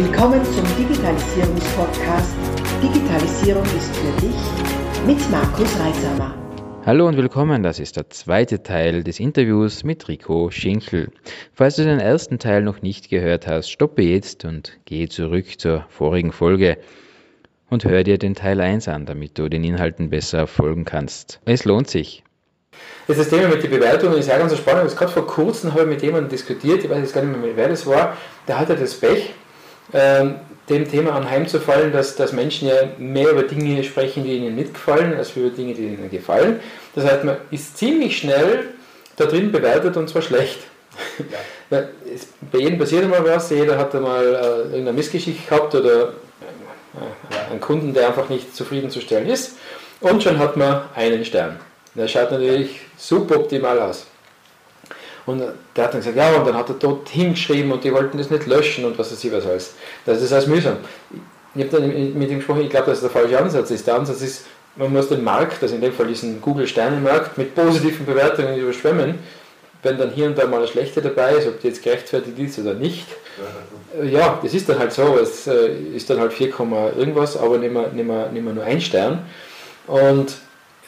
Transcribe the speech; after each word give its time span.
Willkommen 0.00 0.44
zum 0.44 0.64
Digitalisierungspodcast 0.76 2.36
Digitalisierung 2.80 3.64
ist 3.64 3.96
für 3.96 4.20
dich 4.20 5.04
mit 5.04 5.28
Markus 5.28 5.76
Reisamer. 5.76 6.36
Hallo 6.86 7.08
und 7.08 7.16
willkommen, 7.16 7.64
das 7.64 7.80
ist 7.80 7.96
der 7.96 8.08
zweite 8.08 8.62
Teil 8.62 9.02
des 9.02 9.18
Interviews 9.18 9.82
mit 9.82 10.06
Rico 10.06 10.52
Schinkel. 10.52 11.10
Falls 11.52 11.74
du 11.74 11.82
den 11.82 11.98
ersten 11.98 12.38
Teil 12.38 12.62
noch 12.62 12.80
nicht 12.80 13.10
gehört 13.10 13.48
hast, 13.48 13.72
stoppe 13.72 14.02
jetzt 14.02 14.44
und 14.44 14.78
gehe 14.84 15.08
zurück 15.08 15.58
zur 15.58 15.84
vorigen 15.88 16.30
Folge 16.30 16.78
und 17.68 17.84
hör 17.84 18.04
dir 18.04 18.18
den 18.18 18.36
Teil 18.36 18.60
1 18.60 18.86
an, 18.86 19.04
damit 19.04 19.36
du 19.36 19.48
den 19.48 19.64
Inhalten 19.64 20.10
besser 20.10 20.46
folgen 20.46 20.84
kannst. 20.84 21.40
Es 21.44 21.64
lohnt 21.64 21.90
sich. 21.90 22.22
Das 23.08 23.28
Thema 23.28 23.48
mit 23.48 23.64
den 23.64 23.70
Bewertungen 23.72 24.18
ist 24.18 24.28
ja 24.28 24.38
ganz 24.38 24.56
spannend. 24.56 24.96
Gerade 24.96 25.10
vor 25.10 25.26
kurzem 25.26 25.72
habe 25.72 25.82
ich 25.82 25.88
mit 25.88 26.02
jemandem 26.02 26.28
diskutiert, 26.28 26.84
ich 26.84 26.88
weiß 26.88 27.00
jetzt 27.00 27.14
gar 27.14 27.24
nicht 27.24 27.40
mehr, 27.40 27.56
wer 27.56 27.68
das 27.68 27.84
war, 27.84 28.16
der 28.46 28.60
hatte 28.60 28.76
das 28.76 28.94
Pech, 28.94 29.34
ähm, 29.92 30.36
dem 30.68 30.88
Thema 30.88 31.14
anheimzufallen, 31.14 31.92
dass, 31.92 32.16
dass 32.16 32.32
Menschen 32.32 32.68
ja 32.68 32.74
mehr 32.98 33.30
über 33.30 33.42
Dinge 33.42 33.82
sprechen, 33.84 34.24
die 34.24 34.36
ihnen 34.36 34.54
nicht 34.54 34.74
gefallen, 34.74 35.16
als 35.16 35.34
über 35.36 35.50
Dinge, 35.50 35.74
die 35.74 35.84
ihnen 35.84 36.10
gefallen. 36.10 36.60
Das 36.94 37.04
heißt, 37.04 37.24
man 37.24 37.36
ist 37.50 37.76
ziemlich 37.78 38.18
schnell 38.18 38.74
da 39.16 39.24
drin 39.24 39.50
bewertet 39.50 39.96
und 39.96 40.08
zwar 40.08 40.22
schlecht. 40.22 40.58
Ja. 41.70 41.84
Bei 42.50 42.58
jedem 42.58 42.78
passiert 42.78 43.04
einmal 43.04 43.24
was, 43.24 43.50
jeder 43.50 43.78
hat 43.78 43.94
einmal 43.94 44.24
äh, 44.24 44.36
irgendeine 44.62 44.92
Missgeschichte 44.94 45.48
gehabt 45.48 45.74
oder 45.74 46.08
äh, 46.08 47.50
einen 47.50 47.60
Kunden, 47.60 47.92
der 47.92 48.08
einfach 48.08 48.28
nicht 48.28 48.54
zufriedenzustellen 48.56 49.28
ist 49.28 49.56
und 50.00 50.22
schon 50.22 50.38
hat 50.38 50.56
man 50.56 50.82
einen 50.94 51.24
Stern. 51.24 51.60
Der 51.94 52.08
schaut 52.08 52.30
natürlich 52.30 52.80
super 52.96 53.36
optimal 53.36 53.78
aus. 53.80 54.06
Und 55.28 55.42
der 55.76 55.84
hat 55.84 55.92
dann 55.92 56.00
gesagt, 56.00 56.16
ja, 56.16 56.36
und 56.36 56.46
dann 56.46 56.56
hat 56.56 56.70
er 56.70 56.76
dort 56.76 57.06
hingeschrieben 57.10 57.70
und 57.70 57.84
die 57.84 57.92
wollten 57.92 58.16
das 58.16 58.30
nicht 58.30 58.46
löschen 58.46 58.86
und 58.86 58.98
was 58.98 59.12
weiß 59.12 59.22
ich 59.22 59.30
was 59.30 59.44
alles. 59.44 59.74
Das 60.06 60.22
ist 60.22 60.32
alles 60.32 60.46
mühsam. 60.46 60.78
Ich 61.54 61.64
habe 61.64 61.80
dann 61.80 62.18
mit 62.18 62.30
ihm 62.30 62.38
gesprochen, 62.38 62.62
ich 62.62 62.70
glaube, 62.70 62.86
dass 62.86 63.02
das 63.02 63.12
der 63.12 63.20
falsche 63.20 63.38
Ansatz 63.38 63.70
ist. 63.70 63.86
Der 63.86 63.96
Ansatz 63.96 64.22
ist, 64.22 64.46
man 64.76 64.90
muss 64.90 65.10
den 65.10 65.22
Markt, 65.22 65.62
also 65.62 65.74
in 65.74 65.82
dem 65.82 65.92
Fall 65.92 66.06
diesen 66.06 66.40
Google-Sterne-Markt, 66.40 67.36
mit 67.36 67.54
positiven 67.54 68.06
Bewertungen 68.06 68.56
überschwemmen. 68.56 69.18
Wenn 69.82 69.98
dann 69.98 70.10
hier 70.10 70.26
und 70.26 70.38
da 70.38 70.46
mal 70.46 70.58
eine 70.58 70.66
schlechte 70.66 71.02
dabei 71.02 71.34
ist, 71.34 71.46
ob 71.46 71.60
die 71.60 71.68
jetzt 71.68 71.82
gerechtfertigt 71.82 72.38
ist 72.38 72.58
oder 72.58 72.72
nicht. 72.72 73.06
Ja, 74.02 74.40
das 74.42 74.54
ist 74.54 74.66
dann 74.66 74.78
halt 74.78 74.92
so. 74.92 75.18
Es 75.18 75.46
äh, 75.46 75.68
ist 75.94 76.08
dann 76.08 76.20
halt 76.20 76.32
4, 76.32 76.54
irgendwas, 76.96 77.36
aber 77.36 77.58
nicht 77.58 77.72
mehr, 77.72 77.88
nicht 77.88 78.06
mehr, 78.06 78.30
nicht 78.30 78.42
mehr 78.42 78.54
nur 78.54 78.64
ein 78.64 78.80
Stern. 78.80 79.26
Und 79.86 80.38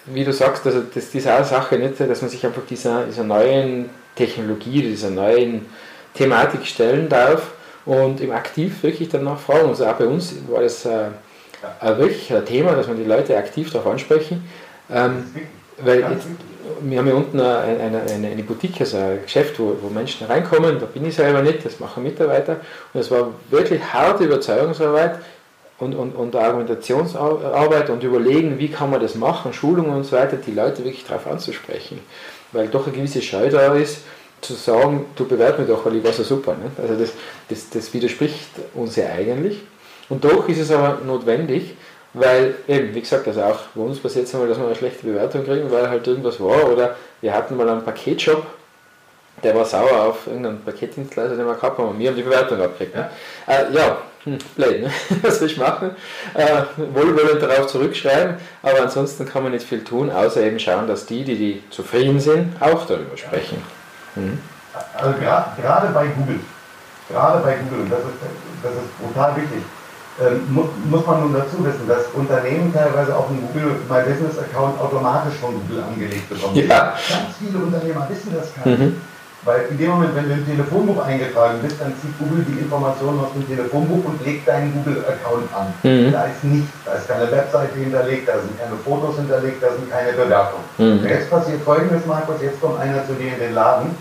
wie 0.07 0.25
du 0.25 0.33
sagst, 0.33 0.67
also 0.67 0.83
das 0.95 1.11
diese 1.11 1.45
Sache, 1.45 1.79
nicht, 1.79 2.01
dass 2.01 2.23
man 2.23 2.31
sich 2.31 2.45
einfach 2.45 2.62
dieser, 2.69 3.05
dieser 3.05 3.25
neuen 3.25 3.91
Technologie, 4.14 4.83
dieser 4.83 5.11
neuen 5.11 5.66
Thematik 6.14 6.66
stellen 6.66 7.08
darf 7.08 7.53
und 7.84 8.20
im 8.20 8.33
Aktiv 8.33 8.83
wirklich 8.83 9.08
dann 9.08 9.25
nachfragen. 9.25 9.69
Also 9.69 9.86
auch 9.86 9.94
bei 9.94 10.06
uns 10.06 10.34
war 10.48 10.62
das 10.62 10.84
äh, 10.84 11.06
ja. 11.83 11.98
wirklich 11.98 12.33
ein 12.33 12.44
Thema, 12.44 12.72
dass 12.72 12.86
man 12.86 12.97
die 12.97 13.05
Leute 13.05 13.36
aktiv 13.36 13.70
darauf 13.72 13.92
ansprechen. 13.92 14.48
Ähm, 14.92 15.25
weil 15.78 16.00
jetzt, 16.00 16.27
wir 16.83 16.98
haben 16.98 17.08
ja 17.08 17.14
unten 17.14 17.41
eine, 17.41 18.02
eine, 18.06 18.28
eine, 18.28 18.42
Boutique, 18.42 18.80
also 18.80 18.98
ein 18.98 19.22
Geschäft, 19.22 19.58
wo, 19.58 19.77
wo 19.80 19.89
Menschen 19.89 20.27
reinkommen, 20.27 20.78
da 20.78 20.86
bin 20.86 21.06
ich 21.06 21.14
selber 21.14 21.41
nicht, 21.41 21.64
das 21.64 21.80
machen 21.80 22.02
Mitarbeiter. 22.02 22.56
Und 22.92 23.00
es 23.00 23.11
war 23.11 23.30
wirklich 23.50 23.80
harte 23.83 24.24
Überzeugungsarbeit 24.24 25.20
und, 25.78 25.95
und, 25.95 26.14
und 26.14 26.36
Argumentationsarbeit 26.36 27.89
und 27.89 28.02
überlegen, 28.02 28.58
wie 28.58 28.69
kann 28.69 28.91
man 28.91 29.00
das 29.00 29.14
machen, 29.14 29.55
Schulungen 29.55 29.92
und 29.92 30.05
so 30.05 30.17
weiter, 30.17 30.36
die 30.36 30.52
Leute 30.52 30.84
wirklich 30.84 31.06
darauf 31.06 31.27
anzusprechen 31.27 32.00
weil 32.53 32.69
doch 32.69 32.87
eine 32.87 32.97
gewisse 32.97 33.23
Scheu 33.23 33.48
da 33.51 33.75
ist, 33.75 33.98
zu 34.41 34.55
sagen, 34.55 35.06
du 35.17 35.27
bewert 35.27 35.59
mich 35.59 35.69
doch, 35.69 35.84
weil 35.84 35.97
ich 35.97 36.05
war 36.05 36.12
so 36.12 36.23
super. 36.23 36.55
Nicht? 36.55 36.79
Also 36.81 36.95
das, 36.95 37.12
das, 37.48 37.70
das 37.70 37.92
widerspricht 37.92 38.48
uns 38.75 38.97
ja 38.97 39.07
eigentlich. 39.07 39.61
Und 40.09 40.25
doch 40.25 40.48
ist 40.48 40.59
es 40.59 40.70
aber 40.70 40.98
notwendig, 41.05 41.75
weil 42.15 42.55
eben, 42.67 42.95
wie 42.95 43.01
gesagt, 43.01 43.29
also 43.29 43.42
auch 43.42 43.59
bei 43.75 43.83
uns 43.83 43.98
passiert 43.98 44.27
es 44.27 44.34
einmal, 44.34 44.48
dass 44.48 44.59
wir 44.59 44.67
eine 44.67 44.75
schlechte 44.75 45.07
Bewertung 45.07 45.45
kriegen, 45.45 45.70
weil 45.70 45.89
halt 45.89 46.07
irgendwas 46.07 46.41
war. 46.41 46.70
Oder 46.70 46.97
wir 47.20 47.33
hatten 47.33 47.57
mal 47.57 47.69
einen 47.69 47.85
Paketshop, 47.85 48.45
der 49.42 49.55
war 49.55 49.64
sauer 49.64 50.05
auf 50.05 50.27
irgendeinen 50.27 50.63
Paketdienstleister, 50.64 51.36
den 51.36 51.47
wir 51.47 51.55
gehabt 51.55 51.79
haben, 51.79 51.89
und 51.91 51.98
wir 51.98 52.08
haben 52.08 52.17
die 52.17 52.23
Bewertung 52.23 52.61
abgekriegt. 52.61 52.97
Ne? 52.97 53.11
Äh, 53.47 53.73
ja 53.73 53.98
hm, 54.25 54.39
blöd, 54.55 54.83
ne? 54.83 54.91
was 55.23 55.39
soll 55.39 55.48
ich 55.48 55.57
machen? 55.57 55.92
Äh, 56.35 56.63
wohlwollend 56.77 57.42
darauf 57.42 57.67
zurückschreiben, 57.69 58.36
aber 58.63 58.83
ansonsten 58.83 59.27
kann 59.27 59.42
man 59.42 59.53
nicht 59.53 59.67
viel 59.67 59.83
tun, 59.83 60.11
außer 60.11 60.42
eben 60.42 60.58
schauen, 60.58 60.86
dass 60.86 61.07
die, 61.07 61.25
die, 61.25 61.36
die 61.36 61.63
zufrieden 61.70 62.20
sind, 62.20 62.55
auch 62.61 62.86
darüber 62.86 63.17
sprechen. 63.17 63.63
Mhm. 64.14 64.39
Also 64.95 65.19
gerade 65.19 65.89
bei 65.92 66.07
Google, 66.07 66.41
gerade 67.09 67.42
bei 67.42 67.57
Google, 67.57 67.80
und 67.85 67.91
das 67.91 68.01
ist, 68.01 68.09
das 68.63 68.73
ist 68.73 68.98
brutal 68.98 69.36
wichtig, 69.36 69.63
ähm, 70.20 70.53
muss, 70.53 70.67
muss 70.85 71.07
man 71.07 71.20
nun 71.20 71.33
dazu 71.33 71.64
wissen, 71.64 71.89
dass 71.89 72.09
Unternehmen 72.13 72.73
teilweise 72.75 73.17
auch 73.17 73.30
einen 73.30 73.41
Google 73.41 73.77
My 73.89 74.03
Business 74.03 74.39
Account 74.39 74.79
automatisch 74.79 75.35
von 75.41 75.55
Google 75.55 75.83
angelegt 75.83 76.29
bekommen. 76.29 76.57
Ja. 76.57 76.95
Ganz 77.09 77.36
viele 77.39 77.59
Unternehmer 77.59 78.07
wissen 78.09 78.35
das 78.35 78.55
gar 78.55 78.67
nicht. 78.67 78.80
Mhm. 78.80 79.01
Weil 79.45 79.67
in 79.70 79.78
dem 79.78 79.90
Moment, 79.90 80.14
wenn 80.14 80.28
du 80.28 80.34
im 80.34 80.46
Telefonbuch 80.46 81.02
eingetragen 81.02 81.61
bist, 81.62 81.80
dann 81.80 81.95
zieht 81.96 82.12
Google 82.18 82.45
die 82.45 82.61
Informationen 82.61 83.20
aus 83.20 83.33
dem 83.33 83.48
Telefonbuch 83.48 84.05
und 84.05 84.24
legt 84.24 84.46
deinen 84.46 84.73
Google-Account 84.74 85.48
an. 85.56 85.73
Mhm. 85.83 86.12
Da 86.12 86.24
ist 86.24 86.45
nichts, 86.45 86.70
da 86.84 86.92
ist 86.95 87.08
keine 87.08 87.30
Webseite 87.33 87.79
hinterlegt, 87.79 88.29
da 88.29 88.34
sind 88.39 88.61
keine 88.61 88.77
Fotos 88.84 89.17
hinterlegt, 89.17 89.62
da 89.62 89.73
sind 89.73 89.90
keine 89.90 90.12
Bewertungen. 90.12 90.64
Mhm. 90.77 91.06
Jetzt 91.08 91.30
passiert 91.30 91.62
folgendes, 91.62 92.05
Markus, 92.05 92.36
jetzt 92.42 92.61
kommt 92.61 92.79
einer 92.80 93.06
zu 93.06 93.14
dir 93.14 93.33
in 93.33 93.40
den 93.40 93.55
Laden 93.55 93.96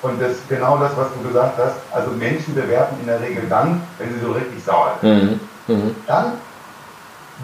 und 0.00 0.20
das 0.20 0.32
ist 0.32 0.48
genau 0.48 0.78
das, 0.78 0.96
was 0.96 1.08
du 1.12 1.28
gesagt 1.28 1.58
hast. 1.58 1.76
Also 1.92 2.10
Menschen 2.12 2.54
bewerten 2.54 2.96
in 3.00 3.06
der 3.06 3.20
Regel 3.20 3.44
dann, 3.50 3.82
wenn 3.98 4.14
sie 4.14 4.20
so 4.20 4.32
richtig 4.32 4.64
sauer 4.64 4.96
sind. 5.02 5.40
Mhm. 5.68 5.74
mhm. 5.74 5.94
Dann 6.06 6.32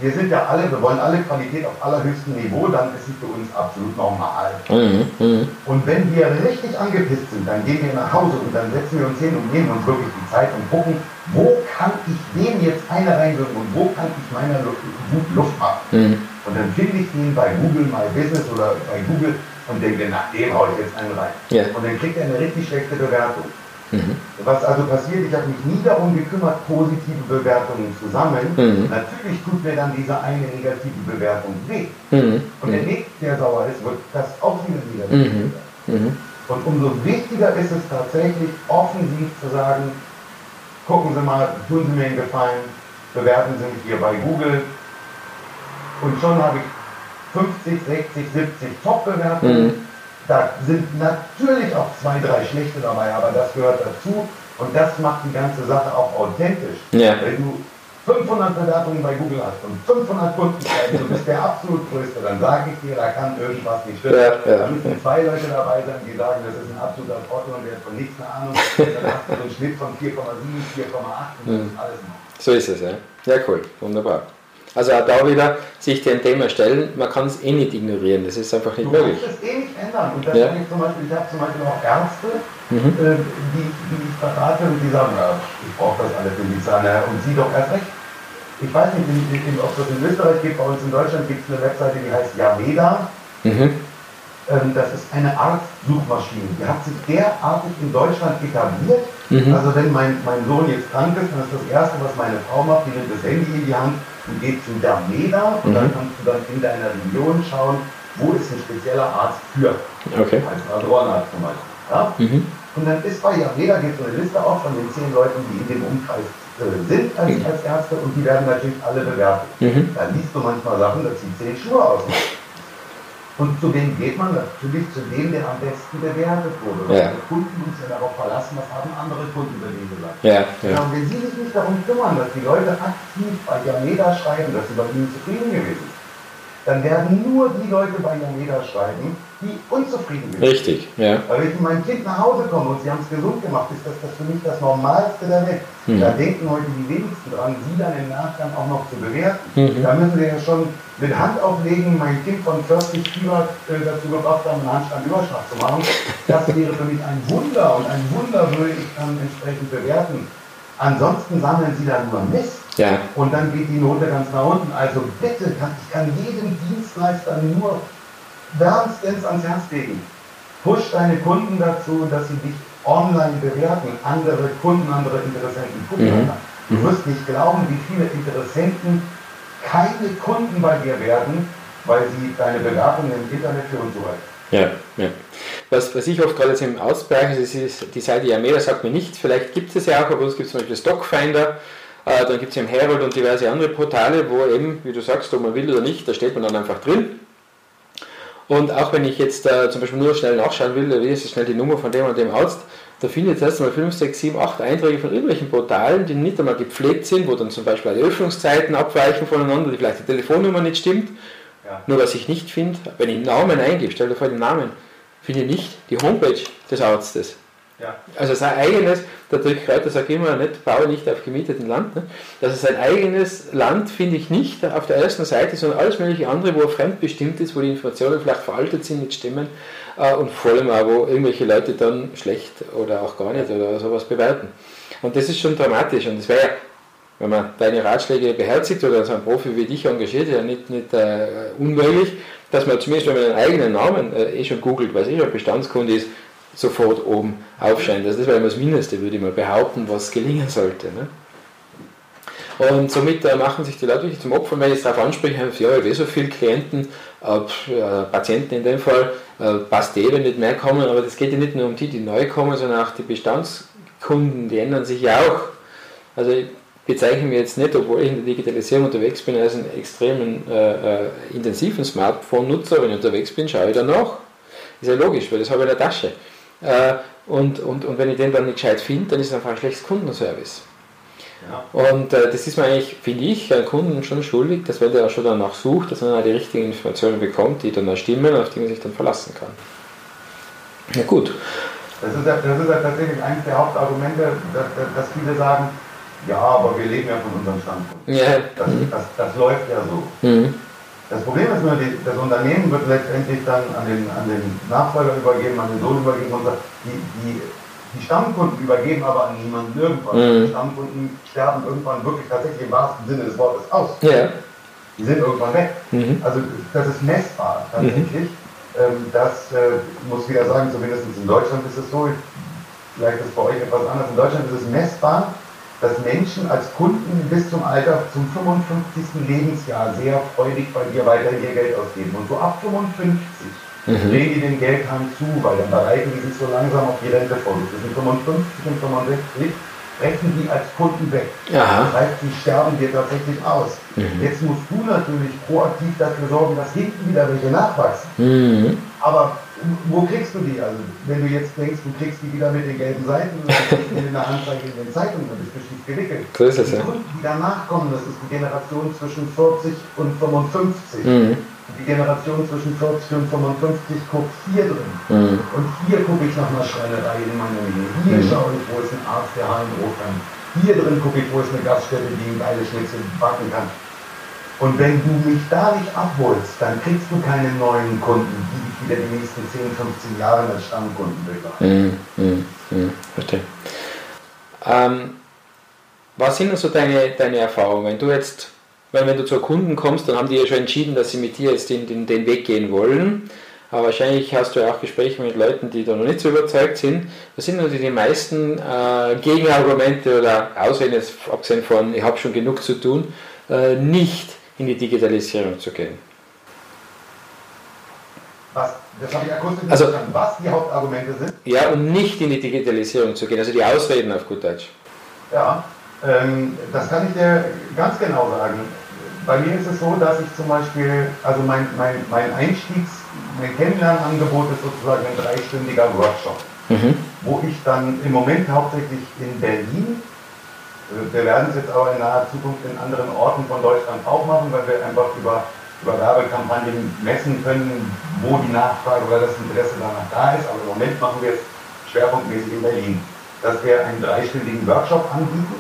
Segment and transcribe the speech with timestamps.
[0.00, 3.26] wir sind ja alle, wir wollen alle Qualität auf allerhöchstem Niveau, dann ist es für
[3.26, 4.52] uns absolut normal.
[4.68, 5.46] Mhm, mh.
[5.64, 9.06] Und wenn wir richtig angepisst sind, dann gehen wir nach Hause und dann setzen wir
[9.06, 10.96] uns hin und nehmen uns wirklich die Zeit und gucken,
[11.32, 15.80] wo kann ich dem jetzt eine reinwirken und wo kann ich meiner Wut Luft machen.
[15.92, 16.18] Mhm.
[16.44, 19.34] Und dann finde ich den bei Google My Business oder bei Google
[19.68, 21.34] und denke, nach dem haue ich jetzt einen rein.
[21.50, 21.66] Yeah.
[21.74, 23.44] Und dann kriegt er eine richtig schlechte Bewertung.
[23.92, 24.16] Mhm.
[24.44, 28.48] Was also passiert, ich habe mich nie darum gekümmert, positive Bewertungen zu sammeln.
[28.56, 28.90] Mhm.
[28.90, 31.86] Natürlich tut mir dann diese eine negative Bewertung weh.
[32.10, 32.42] Mhm.
[32.60, 35.52] Und der nächste, der sauer ist, wird das auch wieder negativ
[35.86, 35.94] mhm.
[35.94, 36.16] mhm.
[36.48, 39.90] Und umso wichtiger ist es tatsächlich, offensiv zu sagen,
[40.86, 42.62] gucken Sie mal, tun Sie mir einen Gefallen,
[43.14, 44.62] bewerten Sie mich hier bei Google.
[46.02, 46.64] Und schon habe ich
[47.64, 49.72] 50, 60, 70 Top-Bewertungen mhm.
[50.28, 54.28] Da sind natürlich auch zwei, drei schlechte dabei, aber das gehört dazu
[54.58, 56.78] und das macht die ganze Sache auch authentisch.
[56.92, 57.14] Ja.
[57.22, 57.60] Wenn du
[58.06, 60.58] 500 Bewertungen bei Google hast und 500 Kunden
[60.92, 64.16] du bist der absolut Größte, dann sage ich dir, da kann irgendwas nicht stimmen.
[64.16, 64.58] Ja, ja.
[64.58, 67.76] Da müssen zwei Leute dabei sein, die sagen, das ist ein absoluter Trottel und der
[67.76, 68.54] hat von nichts eine Ahnung.
[68.54, 70.94] Dann hast du so einen Schnitt von 4,7, 4,8
[71.42, 72.38] und das ist alles noch.
[72.38, 72.94] So ist es, ja.
[73.26, 74.22] Ja, cool, wunderbar.
[74.76, 78.36] Also auch da wieder sich dem Thema stellen, man kann es eh nicht ignorieren, das
[78.36, 79.18] ist einfach nicht du möglich.
[79.24, 80.12] Kannst es eh ändern.
[80.16, 80.52] Und das ja.
[80.52, 82.30] ich zum Beispiel, ich habe zum Beispiel auch Ärzte,
[82.70, 82.90] mhm.
[82.96, 83.20] äh,
[83.54, 87.18] die, die ich berate und die sagen, ja, ich brauche das alles für mich, und
[87.24, 87.88] sie doch erst recht.
[88.60, 91.44] Ich weiß nicht, in, in, ob das in Österreich gibt, bei uns in Deutschland gibt
[91.44, 93.08] es eine Webseite, die heißt Yameda.
[93.44, 93.76] Mhm.
[94.48, 96.48] Ähm, das ist eine Arztsuchmaschine.
[96.58, 99.04] Die hat sich derartig in Deutschland etabliert.
[99.28, 99.52] Mhm.
[99.52, 102.62] Also wenn mein, mein Sohn jetzt krank ist, dann ist das Erste, was meine Frau
[102.62, 105.74] macht, die nimmt das Handy in die Hand und geht zu Dameda und mhm.
[105.74, 107.78] dann kannst du dann in deiner Region schauen,
[108.18, 109.74] wo ist ein spezieller Arzt für.
[110.20, 110.42] Okay.
[110.74, 111.66] Als Ohrenarzt zum Beispiel.
[111.90, 112.12] Ja?
[112.18, 112.46] Mhm.
[112.76, 115.58] Und dann ist bei Yameda, gibt es eine Liste auch von den zehn Leuten, die
[115.64, 116.24] in dem Umkreis
[116.60, 119.48] äh, sind als, als Ärzte und die werden natürlich alle bewertet.
[119.60, 119.94] Mhm.
[119.94, 122.02] Da liest du manchmal Sachen, da zieht zehn Schuhe aus.
[123.38, 124.32] Und zu wem geht man?
[124.32, 126.88] Natürlich zu dem, der am besten bewertet wurde.
[126.88, 127.12] Weil Ja.
[127.12, 130.16] die Kunden uns ja darauf verlassen, was haben andere Kunden über den gesagt.
[130.24, 130.72] Ja, Ja.
[130.72, 130.80] ja.
[130.80, 134.64] und wenn Sie sich nicht darum kümmern, dass die Leute aktiv bei Yameda schreiben, dass
[134.68, 135.95] sie bei Ihnen zufrieden gewesen sind,
[136.66, 140.42] dann werden nur die Leute bei Yameda schreiben, die unzufrieden sind.
[140.42, 141.22] Richtig, ja.
[141.28, 143.70] Weil wenn ich mit meinem Kind nach Hause komme und sie haben es gesund gemacht,
[143.70, 145.60] ist das, das für mich das Normalste der Welt.
[145.86, 146.00] Mhm.
[146.00, 149.38] Da denken heute die wenigsten dran, sie dann im Nachgang auch noch zu bewerten.
[149.54, 149.80] Mhm.
[149.80, 150.66] Da müssen wir ja schon
[150.98, 155.46] mit Hand auflegen, mein Kind von 40 Fieber äh, dazu gebracht haben, einen Handstand Überschlag
[155.48, 155.84] zu machen.
[156.26, 160.26] Das wäre für mich ein Wunder und ein Wunder würde ich dann entsprechend bewerten.
[160.78, 162.65] Ansonsten sammeln sie da nur Mist.
[162.76, 164.70] Ja, Und dann geht die Note ganz nach unten.
[164.72, 167.80] Also bitte, kann, ich kann jedem Dienstleister nur
[168.58, 170.00] wärmstens ans Herz legen.
[170.62, 173.88] Push deine Kunden dazu, dass sie dich online bewerten.
[174.04, 176.26] Andere Kunden, andere Interessenten gucken.
[176.26, 176.30] Mhm.
[176.68, 179.02] Du wirst nicht glauben, wie viele Interessenten
[179.64, 181.48] keine Kunden bei dir werden,
[181.84, 184.18] weil sie deine Bewertungen im Internet für uns so weit.
[184.50, 185.08] ja, ja.
[185.70, 188.90] Was, was ich oft gerade jetzt im Ausbereich, das ist die Seite Yameda sagt mir
[188.90, 191.58] nichts, vielleicht gibt es ja auch, aber uns gibt es zum Beispiel Stockfinder,
[192.06, 195.42] dann gibt es im Herald und diverse andere Portale, wo eben, wie du sagst, ob
[195.42, 197.20] man will oder nicht, da steht man dann einfach drin.
[198.48, 201.44] Und auch wenn ich jetzt äh, zum Beispiel nur schnell nachschauen will, wie ist schnell
[201.44, 202.60] die Nummer von dem und dem Arzt,
[203.00, 206.14] da finde ich jetzt erst mal 5, 6, 7, 8 Einträge von irgendwelchen Portalen, die
[206.14, 210.04] nicht einmal gepflegt sind, wo dann zum Beispiel die Öffnungszeiten abweichen voneinander, die vielleicht die
[210.04, 211.10] Telefonnummer nicht stimmt.
[211.66, 211.82] Ja.
[211.88, 214.70] Nur was ich nicht finde, wenn ich Namen eingebe, stell dir vor den Namen,
[215.20, 216.38] finde ich nicht die Homepage
[216.70, 217.36] des Arztes.
[218.16, 219.00] Also sein eigenes,
[219.30, 221.94] der Dirk Kräuter sagt immer, nicht, baue nicht auf gemieteten Land.
[221.94, 222.04] Ne?
[222.40, 226.54] Also sein eigenes Land finde ich nicht auf der ersten Seite, sondern alles mögliche andere,
[226.54, 229.48] wo er fremdbestimmt ist, wo die Informationen vielleicht veraltet sind, nicht stimmen
[229.98, 233.78] äh, und vor allem auch, wo irgendwelche Leute dann schlecht oder auch gar nicht oder
[233.78, 234.48] sowas bewerten.
[235.02, 236.50] Und das ist schon dramatisch und es wäre,
[237.18, 240.94] wenn man deine Ratschläge beherzigt oder so ein Profi wie dich engagiert, ja nicht, nicht
[240.94, 242.12] äh, unmöglich,
[242.50, 245.30] dass man zumindest, wenn man den eigenen Namen äh, eh schon googelt, was eh schon
[245.30, 246.06] Bestandskunde ist,
[246.56, 248.04] sofort oben aufscheint.
[248.04, 250.88] Also das wäre immer das Mindeste, würde ich mal behaupten, was gelingen sollte.
[250.88, 251.06] Ne?
[252.58, 255.64] Und somit äh, machen sich die Leute zum Opfer, wenn ich darauf anspreche, ja, ich
[255.64, 256.88] habe eh so viele Klienten,
[257.22, 261.16] äh, äh, Patienten in dem Fall, äh, passt eh, wenn nicht mehr kommen, aber das
[261.16, 264.86] geht ja nicht nur um die, die neu kommen, sondern auch die Bestandskunden, die ändern
[264.86, 265.40] sich ja auch.
[266.16, 266.46] Also ich
[266.86, 271.04] bezeichne mich jetzt nicht, obwohl ich in der Digitalisierung unterwegs bin, als einen extremen äh,
[271.04, 272.80] äh, intensiven Smartphone-Nutzer.
[272.80, 274.18] Wenn ich unterwegs bin, schaue ich danach.
[274.80, 276.12] Ist ja logisch, weil das habe ich in der Tasche.
[276.60, 276.94] Äh,
[277.26, 279.56] und, und, und wenn ich den dann nicht gescheit finde, dann ist es einfach ein
[279.56, 280.62] schlechtes Kundenservice.
[281.50, 281.64] Ja.
[281.72, 285.06] Und äh, das ist mir eigentlich, finde ich, einem Kunden schon schuldig, dass wenn der
[285.06, 287.96] auch schon danach sucht, dass er dann auch die richtigen Informationen bekommt, die dann auch
[287.96, 289.48] stimmen, auf die man sich dann verlassen kann.
[290.94, 291.32] Ja gut.
[292.00, 295.68] Das ist, ja, das ist ja tatsächlich eines der Hauptargumente, dass, dass viele sagen,
[296.28, 298.08] ja, aber wir leben ja von unserem Standpunkt.
[298.08, 298.40] Ja.
[298.56, 300.26] Das, das, das läuft ja so.
[300.26, 300.54] Mhm.
[301.08, 305.16] Das Problem ist nur, die, das Unternehmen wird letztendlich dann an den, an den Nachfolger
[305.16, 307.40] übergeben, an den Sohn übergeben und sagt, die, die,
[307.94, 310.16] die Stammkunden übergeben aber an niemanden irgendwann.
[310.16, 310.46] Mhm.
[310.46, 313.90] Die Stammkunden sterben irgendwann wirklich tatsächlich im wahrsten Sinne des Wortes aus.
[314.00, 314.30] Ja.
[314.98, 315.70] Die sind irgendwann weg.
[315.92, 316.20] Mhm.
[316.24, 316.40] Also
[316.72, 318.30] das ist messbar tatsächlich.
[318.76, 319.78] Ähm, das äh,
[320.10, 322.08] muss wieder sagen, zumindest in Deutschland ist es so,
[322.96, 325.34] vielleicht ist es bei euch etwas anders, in Deutschland ist es messbar,
[325.80, 329.28] dass Menschen als Kunden bis zum Alter, zum 55.
[329.28, 332.14] Lebensjahr sehr freudig bei dir weiterhin ihr Geld ausgeben.
[332.16, 333.20] Und so ab 55
[333.86, 334.10] Mhm.
[334.10, 337.36] drehen die den Geldhahn zu, weil dann bereiten die sich so langsam auf die Rente
[337.36, 337.54] vor.
[337.70, 339.52] Zwischen 55 und 65
[340.00, 341.30] brechen die als Kunden weg.
[341.54, 341.84] Aha.
[341.84, 343.78] Das heißt, die sterben dir tatsächlich aus.
[343.94, 344.20] Mhm.
[344.20, 348.10] Jetzt musst du natürlich proaktiv dafür sorgen, dass hinten wieder welche nachwachsen.
[348.18, 348.78] Mhm.
[349.00, 349.38] Aber
[349.88, 350.60] wo kriegst du die?
[350.60, 354.12] Also, wenn du jetzt denkst, du kriegst die wieder mit den gelben Seiten und in
[354.12, 356.26] der Anzeige in den Zeitungen, dann bist du schief gewickelt.
[356.36, 356.82] So ist es, Die ja.
[356.82, 361.04] Kunden, die danach kommen, das ist die Generation zwischen 40 und 55.
[361.04, 361.36] Mhm.
[361.80, 364.90] Die Generation zwischen 40 und 55 guckt hier drin.
[365.10, 365.38] Mhm.
[365.56, 367.90] Und hier gucke ich nach einer Schreinerei in meiner Nähe.
[368.06, 368.28] Hier Mhm.
[368.30, 370.14] schaue ich, wo ist ein Arzt, der HNO kann.
[370.62, 373.66] Hier drin gucke ich, wo ist eine Gaststätte, die ein geile Schnitzel backen kann.
[374.58, 378.98] Und wenn du mich da nicht abholst, dann kriegst du keine neuen Kunden, die dich
[378.98, 381.98] wieder die nächsten 10, 15 Jahre als Stammkunden begleiten.
[382.16, 382.24] Mhm.
[382.24, 382.46] Mhm.
[382.70, 382.92] Mhm.
[383.14, 383.40] Verstehe.
[384.64, 385.10] Ähm,
[386.16, 387.84] was sind also deine, deine Erfahrungen?
[387.84, 388.48] Wenn du jetzt,
[388.92, 391.36] weil wenn du zu Kunden kommst, dann haben die ja schon entschieden, dass sie mit
[391.36, 393.28] dir jetzt den, den, den Weg gehen wollen.
[393.70, 396.78] Aber wahrscheinlich hast du ja auch Gespräche mit Leuten, die da noch nicht so überzeugt
[396.78, 397.08] sind.
[397.34, 402.62] Was sind also die meisten äh, Gegenargumente oder Ausreden, abgesehen von, ich habe schon genug
[402.62, 403.12] zu tun,
[403.50, 405.98] äh, nicht in die Digitalisierung zu gehen?
[408.54, 408.70] Was,
[409.00, 411.32] das habe ich akustisch Also- verstanden, was die Hauptargumente sind.
[411.44, 414.68] Ja, um nicht in die Digitalisierung zu gehen, also die Ausreden auf gut Deutsch.
[415.32, 415.62] Ja,
[416.06, 417.44] ähm, das kann ich dir
[417.76, 418.60] ganz genau sagen.
[419.26, 423.02] Bei mir ist es so, dass ich zum Beispiel, also mein, mein, mein Einstiegs-,
[423.40, 426.38] mein Kennenlernangebot ist sozusagen ein dreistündiger Workshop,
[427.22, 430.00] wo ich dann im Moment hauptsächlich in Berlin,
[430.90, 434.52] wir werden es jetzt aber in naher Zukunft in anderen Orten von Deutschland auch machen,
[434.52, 435.42] weil wir einfach über,
[435.82, 437.90] über Werbekampagnen messen können,
[438.22, 440.46] wo die Nachfrage oder das Interesse danach da ist.
[440.48, 441.40] Aber im Moment machen wir es
[441.90, 443.00] schwerpunktmäßig in Berlin,
[443.42, 445.56] dass wir einen dreistündigen Workshop anbieten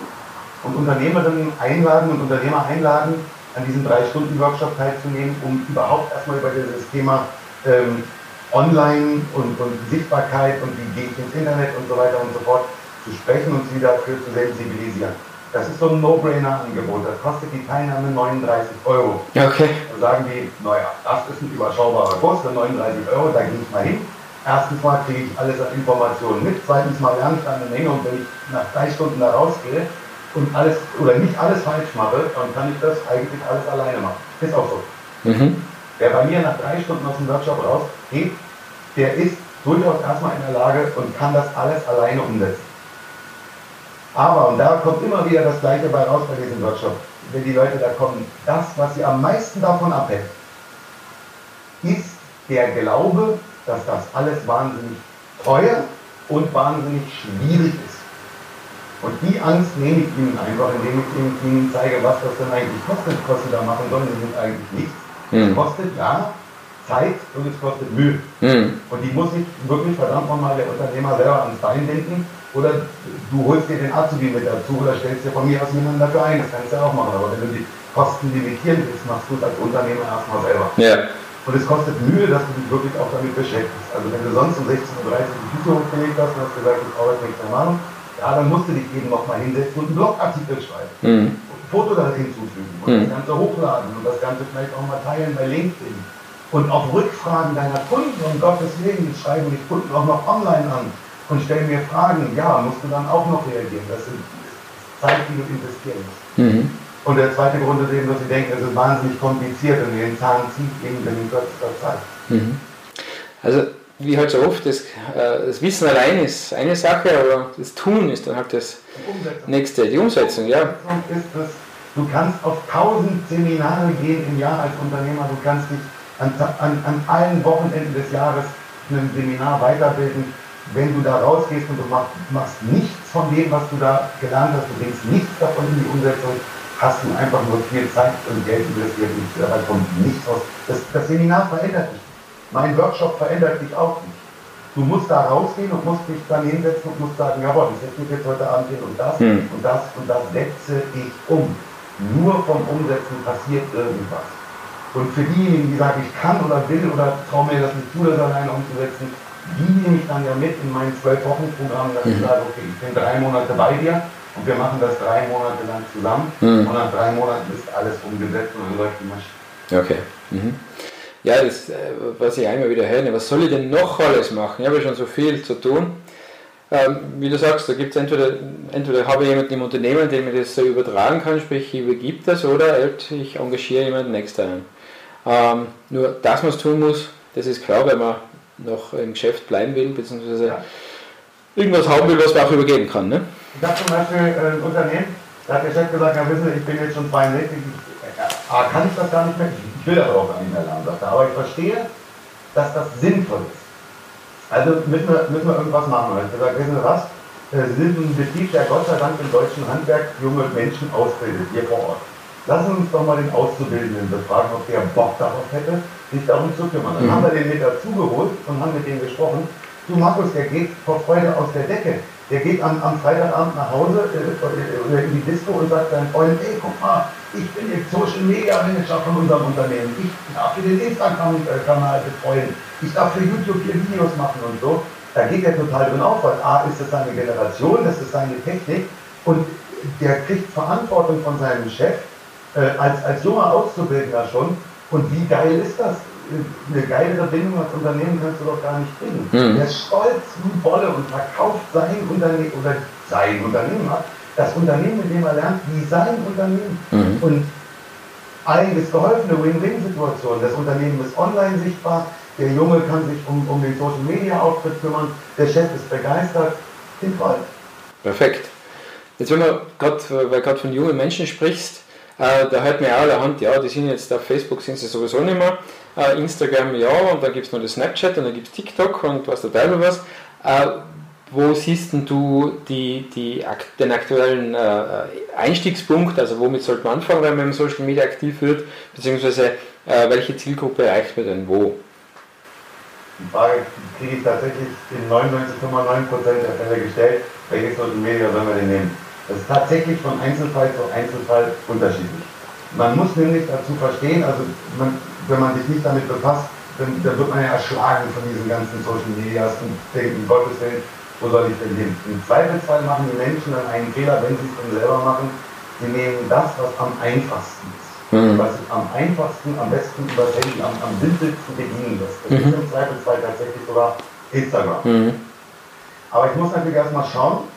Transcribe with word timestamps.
und 0.62 0.76
Unternehmerinnen 0.76 1.52
einladen 1.60 2.10
und 2.10 2.20
Unternehmer 2.20 2.64
einladen, 2.66 3.14
an 3.56 3.66
diesem 3.66 3.84
drei-Stunden-Workshop 3.84 4.76
teilzunehmen, 4.76 5.34
um 5.42 5.66
überhaupt 5.68 6.12
erstmal 6.12 6.38
über 6.38 6.50
dieses 6.50 6.88
Thema 6.90 7.26
ähm, 7.64 8.04
Online 8.52 9.22
und, 9.34 9.58
und 9.58 9.74
Sichtbarkeit 9.90 10.62
und 10.62 10.70
wie 10.78 11.00
gehe 11.00 11.10
ich 11.10 11.18
ins 11.18 11.34
Internet 11.34 11.76
und 11.76 11.88
so 11.88 11.96
weiter 11.96 12.20
und 12.20 12.32
so 12.32 12.38
fort 12.40 12.64
zu 13.06 13.12
sprechen 13.14 13.54
und 13.54 13.62
sie 13.72 13.80
dafür 13.80 14.18
zu 14.18 14.30
sensibilisieren. 14.34 15.14
Das 15.52 15.68
ist 15.68 15.78
so 15.78 15.88
ein 15.88 16.00
No-Brainer-Angebot. 16.00 17.06
Das 17.06 17.22
kostet 17.22 17.48
die 17.54 17.64
Teilnahme 17.66 18.10
39 18.10 18.68
Euro. 18.84 19.22
Okay. 19.30 19.70
Da 19.94 20.10
sagen 20.10 20.26
die, 20.28 20.50
naja, 20.62 20.90
das 21.04 21.30
ist 21.30 21.40
ein 21.40 21.50
überschaubarer 21.54 22.16
Kurs 22.16 22.42
für 22.42 22.50
39 22.50 23.08
Euro, 23.14 23.30
da 23.32 23.40
gehe 23.40 23.62
ich 23.62 23.70
mal 23.72 23.84
hin. 23.84 24.00
Erstens 24.44 24.82
mal 24.82 25.00
kriege 25.06 25.24
ich 25.24 25.38
alles 25.38 25.60
an 25.60 25.72
Informationen 25.74 26.44
mit, 26.44 26.60
zweitens 26.66 27.00
mal 27.00 27.16
lerne 27.16 27.38
ich 27.40 27.48
eine 27.48 27.66
Menge 27.66 27.90
und 27.90 28.04
wenn 28.04 28.20
ich 28.20 28.26
nach 28.52 28.66
drei 28.74 28.90
Stunden 28.90 29.18
da 29.18 29.30
rausgehe 29.30 29.86
und 30.34 30.54
alles 30.54 30.76
oder 31.00 31.14
nicht 31.14 31.36
alles 31.38 31.62
falsch 31.62 31.88
mache, 31.94 32.30
dann 32.34 32.54
kann 32.54 32.70
ich 32.72 32.80
das 32.80 32.98
eigentlich 33.08 33.40
alles 33.48 33.66
alleine 33.66 33.98
machen. 33.98 34.20
Ist 34.40 34.54
auch 34.54 34.68
so. 34.68 34.82
Mhm. 35.24 35.62
Wer 35.98 36.10
bei 36.10 36.24
mir 36.24 36.40
nach 36.42 36.58
drei 36.58 36.80
Stunden 36.82 37.06
aus 37.06 37.16
dem 37.16 37.28
Workshop 37.28 37.64
rausgeht, 37.64 38.32
der 38.96 39.14
ist 39.14 39.36
durchaus 39.64 40.02
erstmal 40.02 40.32
in 40.36 40.42
der 40.52 40.60
Lage 40.60 40.92
und 40.94 41.16
kann 41.18 41.34
das 41.34 41.46
alles 41.56 41.86
alleine 41.88 42.22
umsetzen. 42.22 42.65
Aber, 44.16 44.48
und 44.48 44.58
da 44.58 44.80
kommt 44.82 45.02
immer 45.04 45.28
wieder 45.28 45.42
das 45.42 45.60
Gleiche 45.60 45.88
bei 45.88 46.02
raus 46.04 46.22
bei 46.28 46.42
diesem 46.42 46.62
Workshop, 46.62 46.96
wenn 47.32 47.44
die 47.44 47.52
Leute 47.52 47.76
da 47.78 47.88
kommen, 47.90 48.24
das, 48.46 48.64
was 48.76 48.94
sie 48.94 49.04
am 49.04 49.20
meisten 49.20 49.60
davon 49.60 49.92
abhält, 49.92 50.24
ist 51.82 52.08
der 52.48 52.70
Glaube, 52.70 53.38
dass 53.66 53.84
das 53.86 54.04
alles 54.14 54.46
wahnsinnig 54.46 54.96
teuer 55.44 55.84
und 56.28 56.52
wahnsinnig 56.54 57.02
schwierig 57.12 57.74
ist. 57.74 57.96
Und 59.02 59.12
die 59.20 59.38
Angst 59.40 59.76
nehme 59.76 59.98
ich 59.98 60.08
ihnen 60.16 60.38
einfach, 60.38 60.70
indem 60.74 61.00
ich 61.00 61.46
ihnen, 61.46 61.70
zeige, 61.72 62.02
was 62.02 62.16
das 62.22 62.32
denn 62.40 62.50
eigentlich 62.50 62.86
kostet, 62.86 63.14
was 63.28 63.36
sie 63.44 63.50
da 63.52 63.60
machen 63.62 63.84
sollen. 63.90 64.08
Das 64.08 64.30
ist 64.30 64.38
eigentlich 64.38 64.72
nichts. 64.72 64.94
Es 65.30 65.50
Mhm. 65.50 65.54
kostet 65.54 65.96
ja 65.98 66.32
Zeit 66.88 67.18
und 67.34 67.46
es 67.46 67.60
kostet 67.60 67.92
Mühe. 67.92 68.18
Mhm. 68.40 68.80
Und 68.88 69.02
die 69.02 69.12
muss 69.12 69.32
sich 69.32 69.44
wirklich 69.68 69.96
verdammt 69.96 70.28
nochmal 70.28 70.56
der 70.56 70.70
Unternehmer 70.70 71.16
selber 71.16 71.42
ans 71.42 71.60
Bein 71.60 71.86
binden. 71.86 72.26
Oder 72.56 72.88
du 73.30 73.36
holst 73.44 73.68
dir 73.68 73.76
den 73.76 73.92
Azubi 73.92 74.32
mit 74.32 74.48
dazu 74.48 74.80
oder 74.80 74.96
stellst 74.96 75.28
dir 75.28 75.32
von 75.36 75.44
mir 75.44 75.60
aus 75.60 75.68
jemanden 75.76 76.00
dafür 76.00 76.24
ein. 76.24 76.40
Das 76.40 76.48
kannst 76.50 76.72
du 76.72 76.76
ja 76.80 76.82
auch 76.88 76.96
machen. 76.96 77.12
Aber 77.12 77.28
wenn 77.36 77.44
du 77.44 77.52
die 77.52 77.64
Kosten 77.92 78.32
limitieren 78.32 78.80
willst, 78.88 79.04
machst 79.04 79.28
du 79.28 79.36
es 79.36 79.44
als 79.44 79.56
Unternehmer 79.60 80.08
erstmal 80.08 80.40
selber. 80.40 80.66
Ja. 80.80 81.12
Und 81.46 81.54
es 81.54 81.64
kostet 81.68 81.94
Mühe, 82.08 82.26
dass 82.26 82.42
du 82.48 82.52
dich 82.58 82.68
wirklich 82.72 82.94
auch 82.98 83.12
damit 83.12 83.36
beschäftigst. 83.36 83.90
Also 83.94 84.08
wenn 84.10 84.24
du 84.24 84.32
sonst 84.34 84.56
um 84.58 84.66
16.30 84.66 84.72
Uhr 85.06 85.20
die 85.20 85.48
Füße 85.54 85.68
hochgelegt 85.78 86.16
hast 86.18 86.32
und 86.34 86.40
hast 86.42 86.54
gesagt, 86.58 86.78
ich 86.82 86.90
brauche 86.96 87.12
jetzt 87.14 87.22
nichts 87.22 87.38
mehr 87.44 87.52
machen, 87.54 87.76
ja, 88.18 88.28
dann 88.34 88.48
musst 88.48 88.66
du 88.66 88.72
dich 88.74 88.88
eben 88.96 89.08
nochmal 89.12 89.38
hinsetzen 89.44 89.76
und 89.76 89.86
einen 89.92 89.96
Blogartikel 90.00 90.56
schreiben. 90.58 90.90
Mhm. 91.06 91.36
Ein 91.36 91.68
Foto 91.70 91.92
da 91.94 92.10
hinzufügen 92.16 92.72
und 92.82 92.88
Mhm. 92.88 93.00
das 93.06 93.10
Ganze 93.14 93.32
hochladen 93.36 93.88
und 93.94 94.02
das 94.02 94.18
Ganze 94.18 94.42
vielleicht 94.48 94.72
auch 94.74 94.86
mal 94.88 94.98
teilen 95.04 95.36
bei 95.36 95.46
LinkedIn. 95.46 95.98
Und 96.50 96.70
auf 96.70 96.90
Rückfragen 96.94 97.54
deiner 97.54 97.78
Kunden, 97.90 98.16
um 98.22 98.34
Gottes 98.40 98.70
Willen, 98.82 99.12
schreiben 99.14 99.46
die 99.50 99.60
Kunden 99.68 99.90
auch 99.94 100.06
noch 100.06 100.26
online 100.26 100.66
an 100.72 100.86
und 101.28 101.42
stellen 101.42 101.68
mir 101.68 101.80
Fragen. 101.80 102.26
Ja, 102.36 102.62
musst 102.64 102.82
du 102.82 102.88
dann 102.88 103.08
auch 103.08 103.26
noch 103.26 103.46
reagieren. 103.46 103.84
Das 103.88 104.00
ist 104.00 105.00
Zeit, 105.00 105.18
die 105.28 105.36
du 105.36 105.42
investieren 105.42 106.04
musst. 106.06 106.38
Mhm. 106.38 106.70
Und 107.04 107.16
der 107.16 107.34
zweite 107.34 107.58
Grund 107.58 107.82
ist 107.82 107.94
eben, 107.94 108.08
dass 108.08 108.18
sie 108.18 108.28
denken, 108.28 108.52
es 108.56 108.62
ist 108.66 108.74
wahnsinnig 108.74 109.20
kompliziert 109.20 109.78
und 109.86 109.96
den 109.96 110.18
Zahn 110.18 110.42
zieht 110.56 110.90
eben 110.90 111.06
in 111.06 111.30
kürzester 111.30 111.70
Zeit. 111.80 111.98
Mhm. 112.28 112.58
Also, 113.42 113.66
wie 113.98 114.18
halt 114.18 114.30
so 114.30 114.42
oft, 114.42 114.66
das, 114.66 114.80
äh, 114.80 115.46
das 115.46 115.62
Wissen 115.62 115.88
allein 115.88 116.24
ist 116.24 116.52
eine 116.52 116.74
Sache, 116.74 117.10
aber 117.18 117.50
das 117.56 117.74
Tun 117.74 118.10
ist 118.10 118.26
dann 118.26 118.36
halt 118.36 118.52
das 118.52 118.78
Die 119.46 119.50
nächste, 119.50 119.86
die 119.88 119.98
Umsetzung, 119.98 120.46
ja. 120.46 120.62
Ist 120.62 121.34
es, 121.34 121.50
du 121.94 122.08
kannst 122.12 122.44
auf 122.44 122.58
tausend 122.70 123.26
Seminare 123.28 123.92
gehen 124.02 124.24
im 124.28 124.38
Jahr 124.38 124.60
als 124.62 124.72
Unternehmer, 124.80 125.28
du 125.30 125.36
kannst 125.44 125.70
dich 125.70 125.78
an, 126.18 126.32
an, 126.58 126.82
an 126.84 127.04
allen 127.06 127.44
Wochenenden 127.44 127.94
des 127.94 128.10
Jahres 128.12 128.44
in 128.90 128.98
einem 128.98 129.10
Seminar 129.14 129.60
weiterbilden. 129.60 130.34
Wenn 130.74 130.94
du 130.94 131.00
da 131.00 131.20
rausgehst 131.20 131.68
und 131.70 131.78
du 131.78 131.86
machst, 131.88 132.10
machst 132.30 132.62
nichts 132.62 133.10
von 133.12 133.34
dem, 133.34 133.50
was 133.50 133.62
du 133.70 133.76
da 133.78 134.10
gelernt 134.20 134.54
hast, 134.56 134.68
du 134.68 134.74
bringst 134.82 135.04
nichts 135.06 135.30
davon 135.38 135.64
in 135.68 135.78
die 135.78 135.88
Umsetzung, 135.90 136.34
hast 136.80 136.98
du 137.04 137.08
einfach 137.16 137.40
nur 137.48 137.60
viel 137.70 137.88
Zeit 137.92 138.12
und 138.28 138.44
Geld 138.44 138.66
investiert 138.74 139.10
und 139.10 139.42
dabei 139.42 139.62
kommt 139.66 139.86
nichts 140.04 140.26
raus. 140.28 140.42
Das, 140.66 140.78
das 140.92 141.08
Seminar 141.08 141.48
verändert 141.48 141.92
dich. 141.92 142.00
Mein 142.50 142.76
Workshop 142.76 143.16
verändert 143.18 143.62
dich 143.62 143.74
auch 143.76 144.02
nicht. 144.02 144.18
Du 144.74 144.82
musst 144.82 145.10
da 145.10 145.22
rausgehen 145.22 145.70
und 145.70 145.84
musst 145.86 146.06
dich 146.06 146.20
dann 146.28 146.44
hinsetzen 146.44 146.90
und 146.90 147.00
musst 147.00 147.16
sagen, 147.16 147.40
jawohl, 147.40 147.68
ich 147.74 147.80
setze 147.80 148.00
mich 148.02 148.10
jetzt 148.10 148.26
heute 148.26 148.46
Abend 148.46 148.68
hin 148.68 148.78
und 148.84 148.98
das 149.00 149.18
Hm. 149.18 149.48
und 149.54 149.64
das 149.64 149.80
und 149.96 150.06
das 150.06 150.20
setze 150.32 150.82
ich 150.92 151.12
um. 151.28 151.48
Nur 152.20 152.44
vom 152.44 152.60
Umsetzen 152.68 153.16
passiert 153.24 153.64
irgendwas. 153.72 154.28
Und 154.92 155.12
für 155.14 155.24
diejenigen, 155.24 155.72
die 155.72 155.78
sagen, 155.78 156.02
ich 156.04 156.12
kann 156.20 156.44
oder 156.44 156.68
will 156.68 156.90
oder 156.92 157.16
traue 157.30 157.46
mir 157.46 157.60
das 157.62 157.74
nicht 157.74 157.90
zu, 157.92 158.04
das 158.04 158.20
alleine 158.20 158.52
umzusetzen, 158.52 159.08
die 159.58 159.72
nehme 159.82 159.96
ich 160.02 160.08
dann 160.08 160.24
ja 160.24 160.34
mit 160.34 160.54
in 160.62 160.72
mein 160.72 160.92
Zwölf-Wochen-Programm, 161.00 161.94
dass 161.94 162.06
ich 162.06 162.16
Mhm. 162.18 162.22
sage, 162.22 162.42
okay, 162.48 162.62
ich 162.68 162.78
bin 162.86 162.94
drei 162.94 163.18
Monate 163.20 163.52
bei 163.54 163.72
dir 163.74 164.02
und 164.36 164.46
wir 164.46 164.54
machen 164.54 164.78
das 164.80 164.98
drei 164.98 165.26
Monate 165.28 165.62
lang 165.66 165.82
zusammen 165.94 166.32
Mhm. 166.40 166.66
und 166.66 166.74
nach 166.74 166.90
drei 166.92 167.12
Monaten 167.12 167.52
ist 167.54 167.72
alles 167.74 167.94
umgesetzt 168.04 168.52
und 168.56 168.62
dann 168.70 168.78
läuft 168.78 168.96
die 169.00 169.08
Maschine. 169.08 169.82
Okay. 169.84 169.98
Mhm. 170.30 170.54
Ja, 171.22 171.42
das, 171.42 171.68
äh, 171.70 171.74
was 172.18 172.38
ich 172.38 172.46
einmal 172.46 172.70
wieder 172.70 172.86
höre, 172.88 173.12
was 173.12 173.28
soll 173.28 173.42
ich 173.44 173.50
denn 173.50 173.68
noch 173.70 173.98
alles 174.00 174.30
machen? 174.30 174.62
Ich 174.62 174.66
habe 174.68 174.80
schon 174.80 174.94
so 174.94 175.06
viel 175.06 175.42
zu 175.42 175.54
tun. 175.54 175.92
Ähm, 176.70 176.98
wie 177.20 177.28
du 177.30 177.38
sagst, 177.38 177.68
da 177.68 177.74
gibt 177.74 177.94
es 177.94 178.00
entweder, 178.00 178.30
entweder 178.72 179.06
habe 179.06 179.22
ich 179.22 179.30
jemanden 179.30 179.54
im 179.54 179.62
Unternehmen, 179.62 180.08
dem 180.08 180.28
ich 180.28 180.40
das 180.40 180.54
so 180.54 180.62
übertragen 180.62 181.22
kann, 181.22 181.40
sprich 181.40 181.72
ich 181.72 181.80
übergebe 181.80 182.18
das, 182.26 182.44
oder 182.44 182.72
halt 182.72 183.08
ich 183.12 183.36
engagiere 183.36 183.84
jemanden 183.84 184.14
externen. 184.14 184.64
Ähm, 185.24 185.66
nur, 185.90 186.16
dass 186.22 186.42
man 186.42 186.50
es 186.52 186.58
tun 186.58 186.80
muss, 186.80 187.08
das 187.36 187.46
ist 187.46 187.64
klar, 187.64 187.86
wenn 187.86 187.98
man 187.98 188.16
noch 188.58 188.92
im 188.94 189.12
Geschäft 189.12 189.46
bleiben 189.48 189.74
will, 189.74 189.90
beziehungsweise 189.90 190.46
Ja. 190.48 190.64
irgendwas 191.54 191.88
haben 191.88 192.08
will, 192.08 192.18
was 192.18 192.34
man 192.34 192.44
auch 192.44 192.50
übergeben 192.52 192.88
kann. 192.90 193.08
Ne? 193.08 193.22
Ich 193.60 193.66
habe 193.66 193.76
zum 193.76 193.86
Beispiel 193.96 194.16
äh, 194.18 194.52
ein 194.52 194.60
Unternehmen, 194.62 195.16
da 195.46 195.54
hat 195.54 195.64
der 195.64 195.72
Chef 195.72 195.90
gesagt, 195.92 196.16
ja 196.16 196.28
wissen 196.28 196.44
Sie, 196.44 196.58
ich 196.58 196.64
bin 196.64 196.76
jetzt 196.78 196.94
schon 196.94 197.10
62, 197.10 197.50
ich, 197.58 198.18
äh, 198.20 198.54
A, 198.54 198.64
kann 198.64 198.88
ich 198.88 198.96
das 198.96 199.10
gar 199.10 199.26
nicht 199.26 199.38
mehr, 199.38 199.48
ich 199.80 199.86
will 199.86 200.00
aber 200.02 200.16
auch 200.20 200.28
gar 200.32 200.40
nicht 200.40 200.52
mehr 200.52 200.62
lernen, 200.62 200.84
sagt 200.84 201.02
er. 201.02 201.08
aber 201.08 201.26
ich 201.28 201.34
verstehe, 201.34 201.86
dass 202.54 202.74
das 202.74 202.86
sinnvoll 203.00 203.40
ist. 203.52 204.52
Also 204.52 204.70
müssen 204.86 205.08
wir, 205.08 205.26
müssen 205.30 205.48
wir 205.48 205.56
irgendwas 205.56 205.86
machen. 205.88 206.12
Und 206.12 206.18
ich 206.18 206.24
habe 206.24 206.38
gesagt, 206.38 206.58
wissen 206.58 206.76
Sie 206.76 206.84
was, 206.84 207.02
Äh, 207.52 207.62
Sie 207.68 207.74
sind 207.82 207.98
ein 207.98 208.16
Betrieb, 208.16 208.50
der 208.50 208.64
Gott 208.64 208.86
sei 208.88 208.96
Dank 208.98 209.20
im 209.20 209.30
deutschen 209.30 209.62
Handwerk 209.68 210.08
junge 210.20 210.44
Menschen 210.54 210.90
ausbildet, 210.92 211.46
hier 211.52 211.62
vor 211.62 211.78
Ort. 211.90 212.00
Lassen 212.48 212.66
Sie 212.66 212.72
uns 212.82 212.90
doch 212.90 213.04
mal 213.06 213.16
den 213.18 213.30
Auszubildenden 213.30 214.10
befragen, 214.10 214.50
ob 214.54 214.66
der 214.66 214.80
Bock 214.96 215.16
darauf 215.18 215.44
hätte, 215.52 215.78
sich 216.12 216.26
darum 216.26 216.50
zu 216.56 216.64
kümmern. 216.68 216.94
Dann 216.94 217.06
Mhm. 217.06 217.12
haben 217.12 217.22
wir 217.24 217.30
den 217.30 217.48
mit 217.48 217.62
dazugeholt 217.62 218.30
und 218.46 218.60
haben 218.60 218.74
mit 218.74 218.86
dem 218.86 219.00
gesprochen. 219.00 219.48
Du 219.88 219.96
Markus, 219.96 220.32
der 220.34 220.46
geht 220.46 220.70
vor 220.84 221.00
Freude 221.00 221.34
aus 221.36 221.48
der 221.54 221.62
Decke. 221.64 221.94
Der 222.28 222.40
geht 222.40 222.60
am, 222.60 222.82
am 222.82 222.98
Freitagabend 223.00 223.54
nach 223.54 223.70
Hause 223.70 224.08
äh, 224.14 224.88
oder 224.88 225.02
in 225.04 225.12
die 225.14 225.30
Disco 225.30 225.52
und 225.52 225.70
sagt 225.70 225.92
seinen 225.92 226.10
Freunden, 226.10 226.38
ey, 226.42 226.58
guck 226.60 226.74
mal, 226.80 227.06
ich 227.32 227.48
bin 227.52 227.70
jetzt 227.70 227.90
Social 227.92 228.22
Media 228.26 228.62
Manager 228.62 228.98
von 229.06 229.16
unserem 229.22 229.46
Unternehmen. 229.46 229.94
Ich 230.02 230.34
darf 230.34 230.54
für 230.54 230.62
den 230.62 230.80
Instagram-Kanal 230.80 232.02
betreuen. 232.02 232.48
Ich 232.82 232.92
darf 232.94 233.12
für 233.12 233.20
YouTube 233.22 233.62
hier 233.64 233.74
Videos 233.74 234.10
machen 234.18 234.40
und 234.50 234.60
so. 234.60 234.82
Da 235.14 235.26
geht 235.28 235.44
er 235.44 235.56
total 235.56 235.88
drin 235.90 236.00
auf, 236.00 236.22
weil 236.24 236.34
A 236.42 236.64
ist 236.68 236.80
es 236.80 236.90
seine 236.90 237.12
Generation, 237.12 237.84
das 237.84 238.00
ist 238.02 238.10
seine 238.12 238.34
Technik 238.44 238.88
und 239.24 239.46
der 240.00 240.20
kriegt 240.22 240.52
Verantwortung 240.52 241.22
von 241.22 241.38
seinem 241.38 241.70
Chef 241.70 241.94
äh, 242.56 242.76
als, 242.78 243.04
als 243.04 243.22
junger 243.22 243.52
Auszubildender 243.52 244.26
schon. 244.32 244.56
Und 244.90 245.12
wie 245.12 245.26
geil 245.26 245.60
ist 245.64 245.78
das? 245.78 245.96
Eine 246.72 246.82
geilere 246.82 247.26
Bindung 247.28 247.60
als 247.60 247.72
Unternehmen 247.72 248.20
kannst 248.20 248.40
du 248.40 248.46
doch 248.46 248.60
gar 248.62 248.80
nicht 248.80 248.98
bringen. 248.98 249.28
Mhm. 249.30 249.56
Der 249.56 249.64
ist 249.66 249.86
stolz 249.86 250.22
wie 250.42 250.58
Bolle 250.58 250.88
und 250.88 251.08
verkauft 251.08 251.60
sein 251.72 251.96
Unternehmen 252.10 252.52
oder 252.60 252.76
sein 253.08 253.44
Unternehmen 253.44 253.88
hat. 253.90 254.04
Das 254.36 254.52
Unternehmen, 254.54 254.98
mit 254.98 255.10
dem 255.10 255.24
er 255.24 255.34
lernt, 255.34 255.60
wie 255.72 255.84
sein 255.84 256.16
Unternehmen. 256.26 256.78
Mhm. 256.90 257.18
Und 257.22 257.46
allen 258.44 258.76
ist 258.76 258.92
geholfen, 258.92 259.30
eine 259.30 259.42
Win-Win-Situation. 259.42 260.38
Das 260.40 260.52
Unternehmen 260.52 261.00
ist 261.04 261.16
online 261.16 261.58
sichtbar, 261.62 262.06
der 262.38 262.52
Junge 262.52 262.80
kann 262.80 263.08
sich 263.08 263.18
um, 263.26 263.48
um 263.48 263.62
den 263.62 263.78
Social 263.78 263.98
Media 264.06 264.40
Auftritt 264.40 264.80
kümmern, 264.80 265.08
der 265.38 265.46
Chef 265.46 265.74
ist 265.74 265.88
begeistert, 265.88 266.54
toll. 267.18 267.36
Perfekt. 268.02 268.48
Jetzt, 269.18 269.30
wenn 269.30 269.38
man 269.38 269.60
gerade, 269.78 270.30
weil 270.30 270.42
gerade 270.42 270.58
von 270.58 270.72
jungen 270.72 270.96
Menschen 270.96 271.26
sprichst, 271.26 271.80
äh, 272.18 272.46
da 272.50 272.62
hört 272.62 272.80
man 272.80 272.90
ja 272.90 272.96
allerhand, 272.96 273.40
ja, 273.40 273.58
die 273.58 273.68
sind 273.68 273.88
jetzt 273.88 274.12
auf 274.12 274.24
Facebook, 274.24 274.62
sind 274.62 274.78
sie 274.78 274.86
sowieso 274.86 275.20
nicht 275.20 275.38
mehr, 275.38 275.58
äh, 275.96 276.18
Instagram 276.18 276.74
ja, 276.74 276.88
und 276.88 277.22
dann 277.22 277.32
gibt 277.32 277.46
es 277.46 277.52
noch 277.52 277.60
das 277.60 277.72
Snapchat 277.72 278.16
und 278.18 278.24
dann 278.24 278.34
gibt 278.34 278.48
es 278.48 278.52
TikTok 278.52 279.04
und 279.04 279.26
was 279.28 279.42
der 279.42 279.52
Teufel 279.52 279.80
was. 279.80 280.00
Äh, 280.44 280.78
wo 281.32 281.52
siehst 281.54 281.92
du 281.92 282.58
die, 282.68 283.08
die, 283.14 283.44
den 283.78 283.92
aktuellen 283.92 284.54
äh, 284.54 284.78
Einstiegspunkt, 285.36 286.18
also 286.18 286.38
womit 286.38 286.62
sollte 286.62 286.84
man 286.84 286.94
anfangen, 286.94 287.22
wenn 287.22 287.36
man 287.36 287.46
im 287.46 287.52
Social 287.52 287.84
Media 287.84 288.04
aktiv 288.04 288.40
wird, 288.40 288.64
beziehungsweise 288.94 289.52
äh, 289.86 290.08
welche 290.08 290.36
Zielgruppe 290.36 290.84
erreicht 290.84 291.16
man 291.16 291.26
denn 291.26 291.48
wo? 291.48 291.74
Frage 293.32 293.62
kriege 293.98 294.18
ich 294.18 294.22
tatsächlich 294.22 294.68
in 294.90 295.10
99,9% 295.10 295.24
der 296.24 296.66
Fälle 296.66 296.82
gestellt, 296.82 297.24
welches 297.50 297.76
Social 297.76 297.96
Media 297.96 298.30
sollen 298.30 298.46
wir 298.46 298.54
denn 298.54 298.68
nehmen? 298.68 299.05
Das 299.28 299.36
ist 299.36 299.48
tatsächlich 299.48 300.00
von 300.00 300.20
Einzelfall 300.20 300.70
zu 300.74 300.86
Einzelfall 300.94 301.52
unterschiedlich. 301.66 302.26
Man 302.76 302.96
muss 302.96 303.16
nämlich 303.16 303.44
dazu 303.46 303.74
verstehen, 303.78 304.22
also 304.22 304.42
man, 304.78 304.98
wenn 305.28 305.40
man 305.40 305.54
sich 305.54 305.66
nicht 305.68 305.84
damit 305.84 306.06
befasst, 306.06 306.46
dann, 306.78 306.92
dann, 307.02 307.18
wird 307.18 307.30
man 307.30 307.42
ja 307.42 307.56
erschlagen 307.56 308.04
von 308.12 308.22
diesen 308.28 308.48
ganzen 308.48 308.84
Social 308.84 309.10
Medias 309.16 309.54
und 309.62 309.74
denkt, 309.94 310.16
um 310.16 310.28
Gottes 310.28 310.60
Willen, 310.60 310.82
wo 311.20 311.28
soll 311.28 311.50
ich 311.50 311.56
denn 311.58 311.74
hin? 311.74 311.96
Im 312.06 312.20
Zweifelsfall 312.26 312.82
machen 312.82 313.08
die 313.10 313.16
Menschen 313.16 313.52
dann 313.52 313.66
einen 313.72 313.92
Fehler, 313.94 314.20
wenn 314.22 314.36
sie 314.36 314.44
es 314.44 314.54
dann 314.60 314.70
selber 314.78 314.98
machen. 314.98 315.30
Sie 315.80 315.88
nehmen 315.88 316.28
das, 316.28 316.52
was 316.60 316.72
am 316.78 316.92
einfachsten 317.00 317.66
ist. 317.72 318.12
Mhm. 318.12 318.38
Was 318.38 318.52
sich 318.52 318.68
am 318.70 318.86
einfachsten, 318.94 319.58
am 319.58 319.70
besten 319.70 320.04
über 320.04 320.28
das 320.28 320.36
Handy, 320.36 320.60
am, 320.60 320.76
am 320.84 320.92
simpelsten 321.00 321.56
bedienen 321.56 321.98
lässt. 321.98 322.20
Das 322.22 322.30
mhm. 322.30 322.44
ist 322.44 322.54
im 322.60 322.70
Zweifelsfall 322.70 323.18
tatsächlich 323.24 323.62
sogar 323.66 323.96
Instagram. 324.32 324.80
Mhm. 324.84 325.12
Aber 326.10 326.30
ich 326.30 326.36
muss 326.36 326.52
natürlich 326.52 326.76
erstmal 326.76 327.04
schauen, 327.10 327.48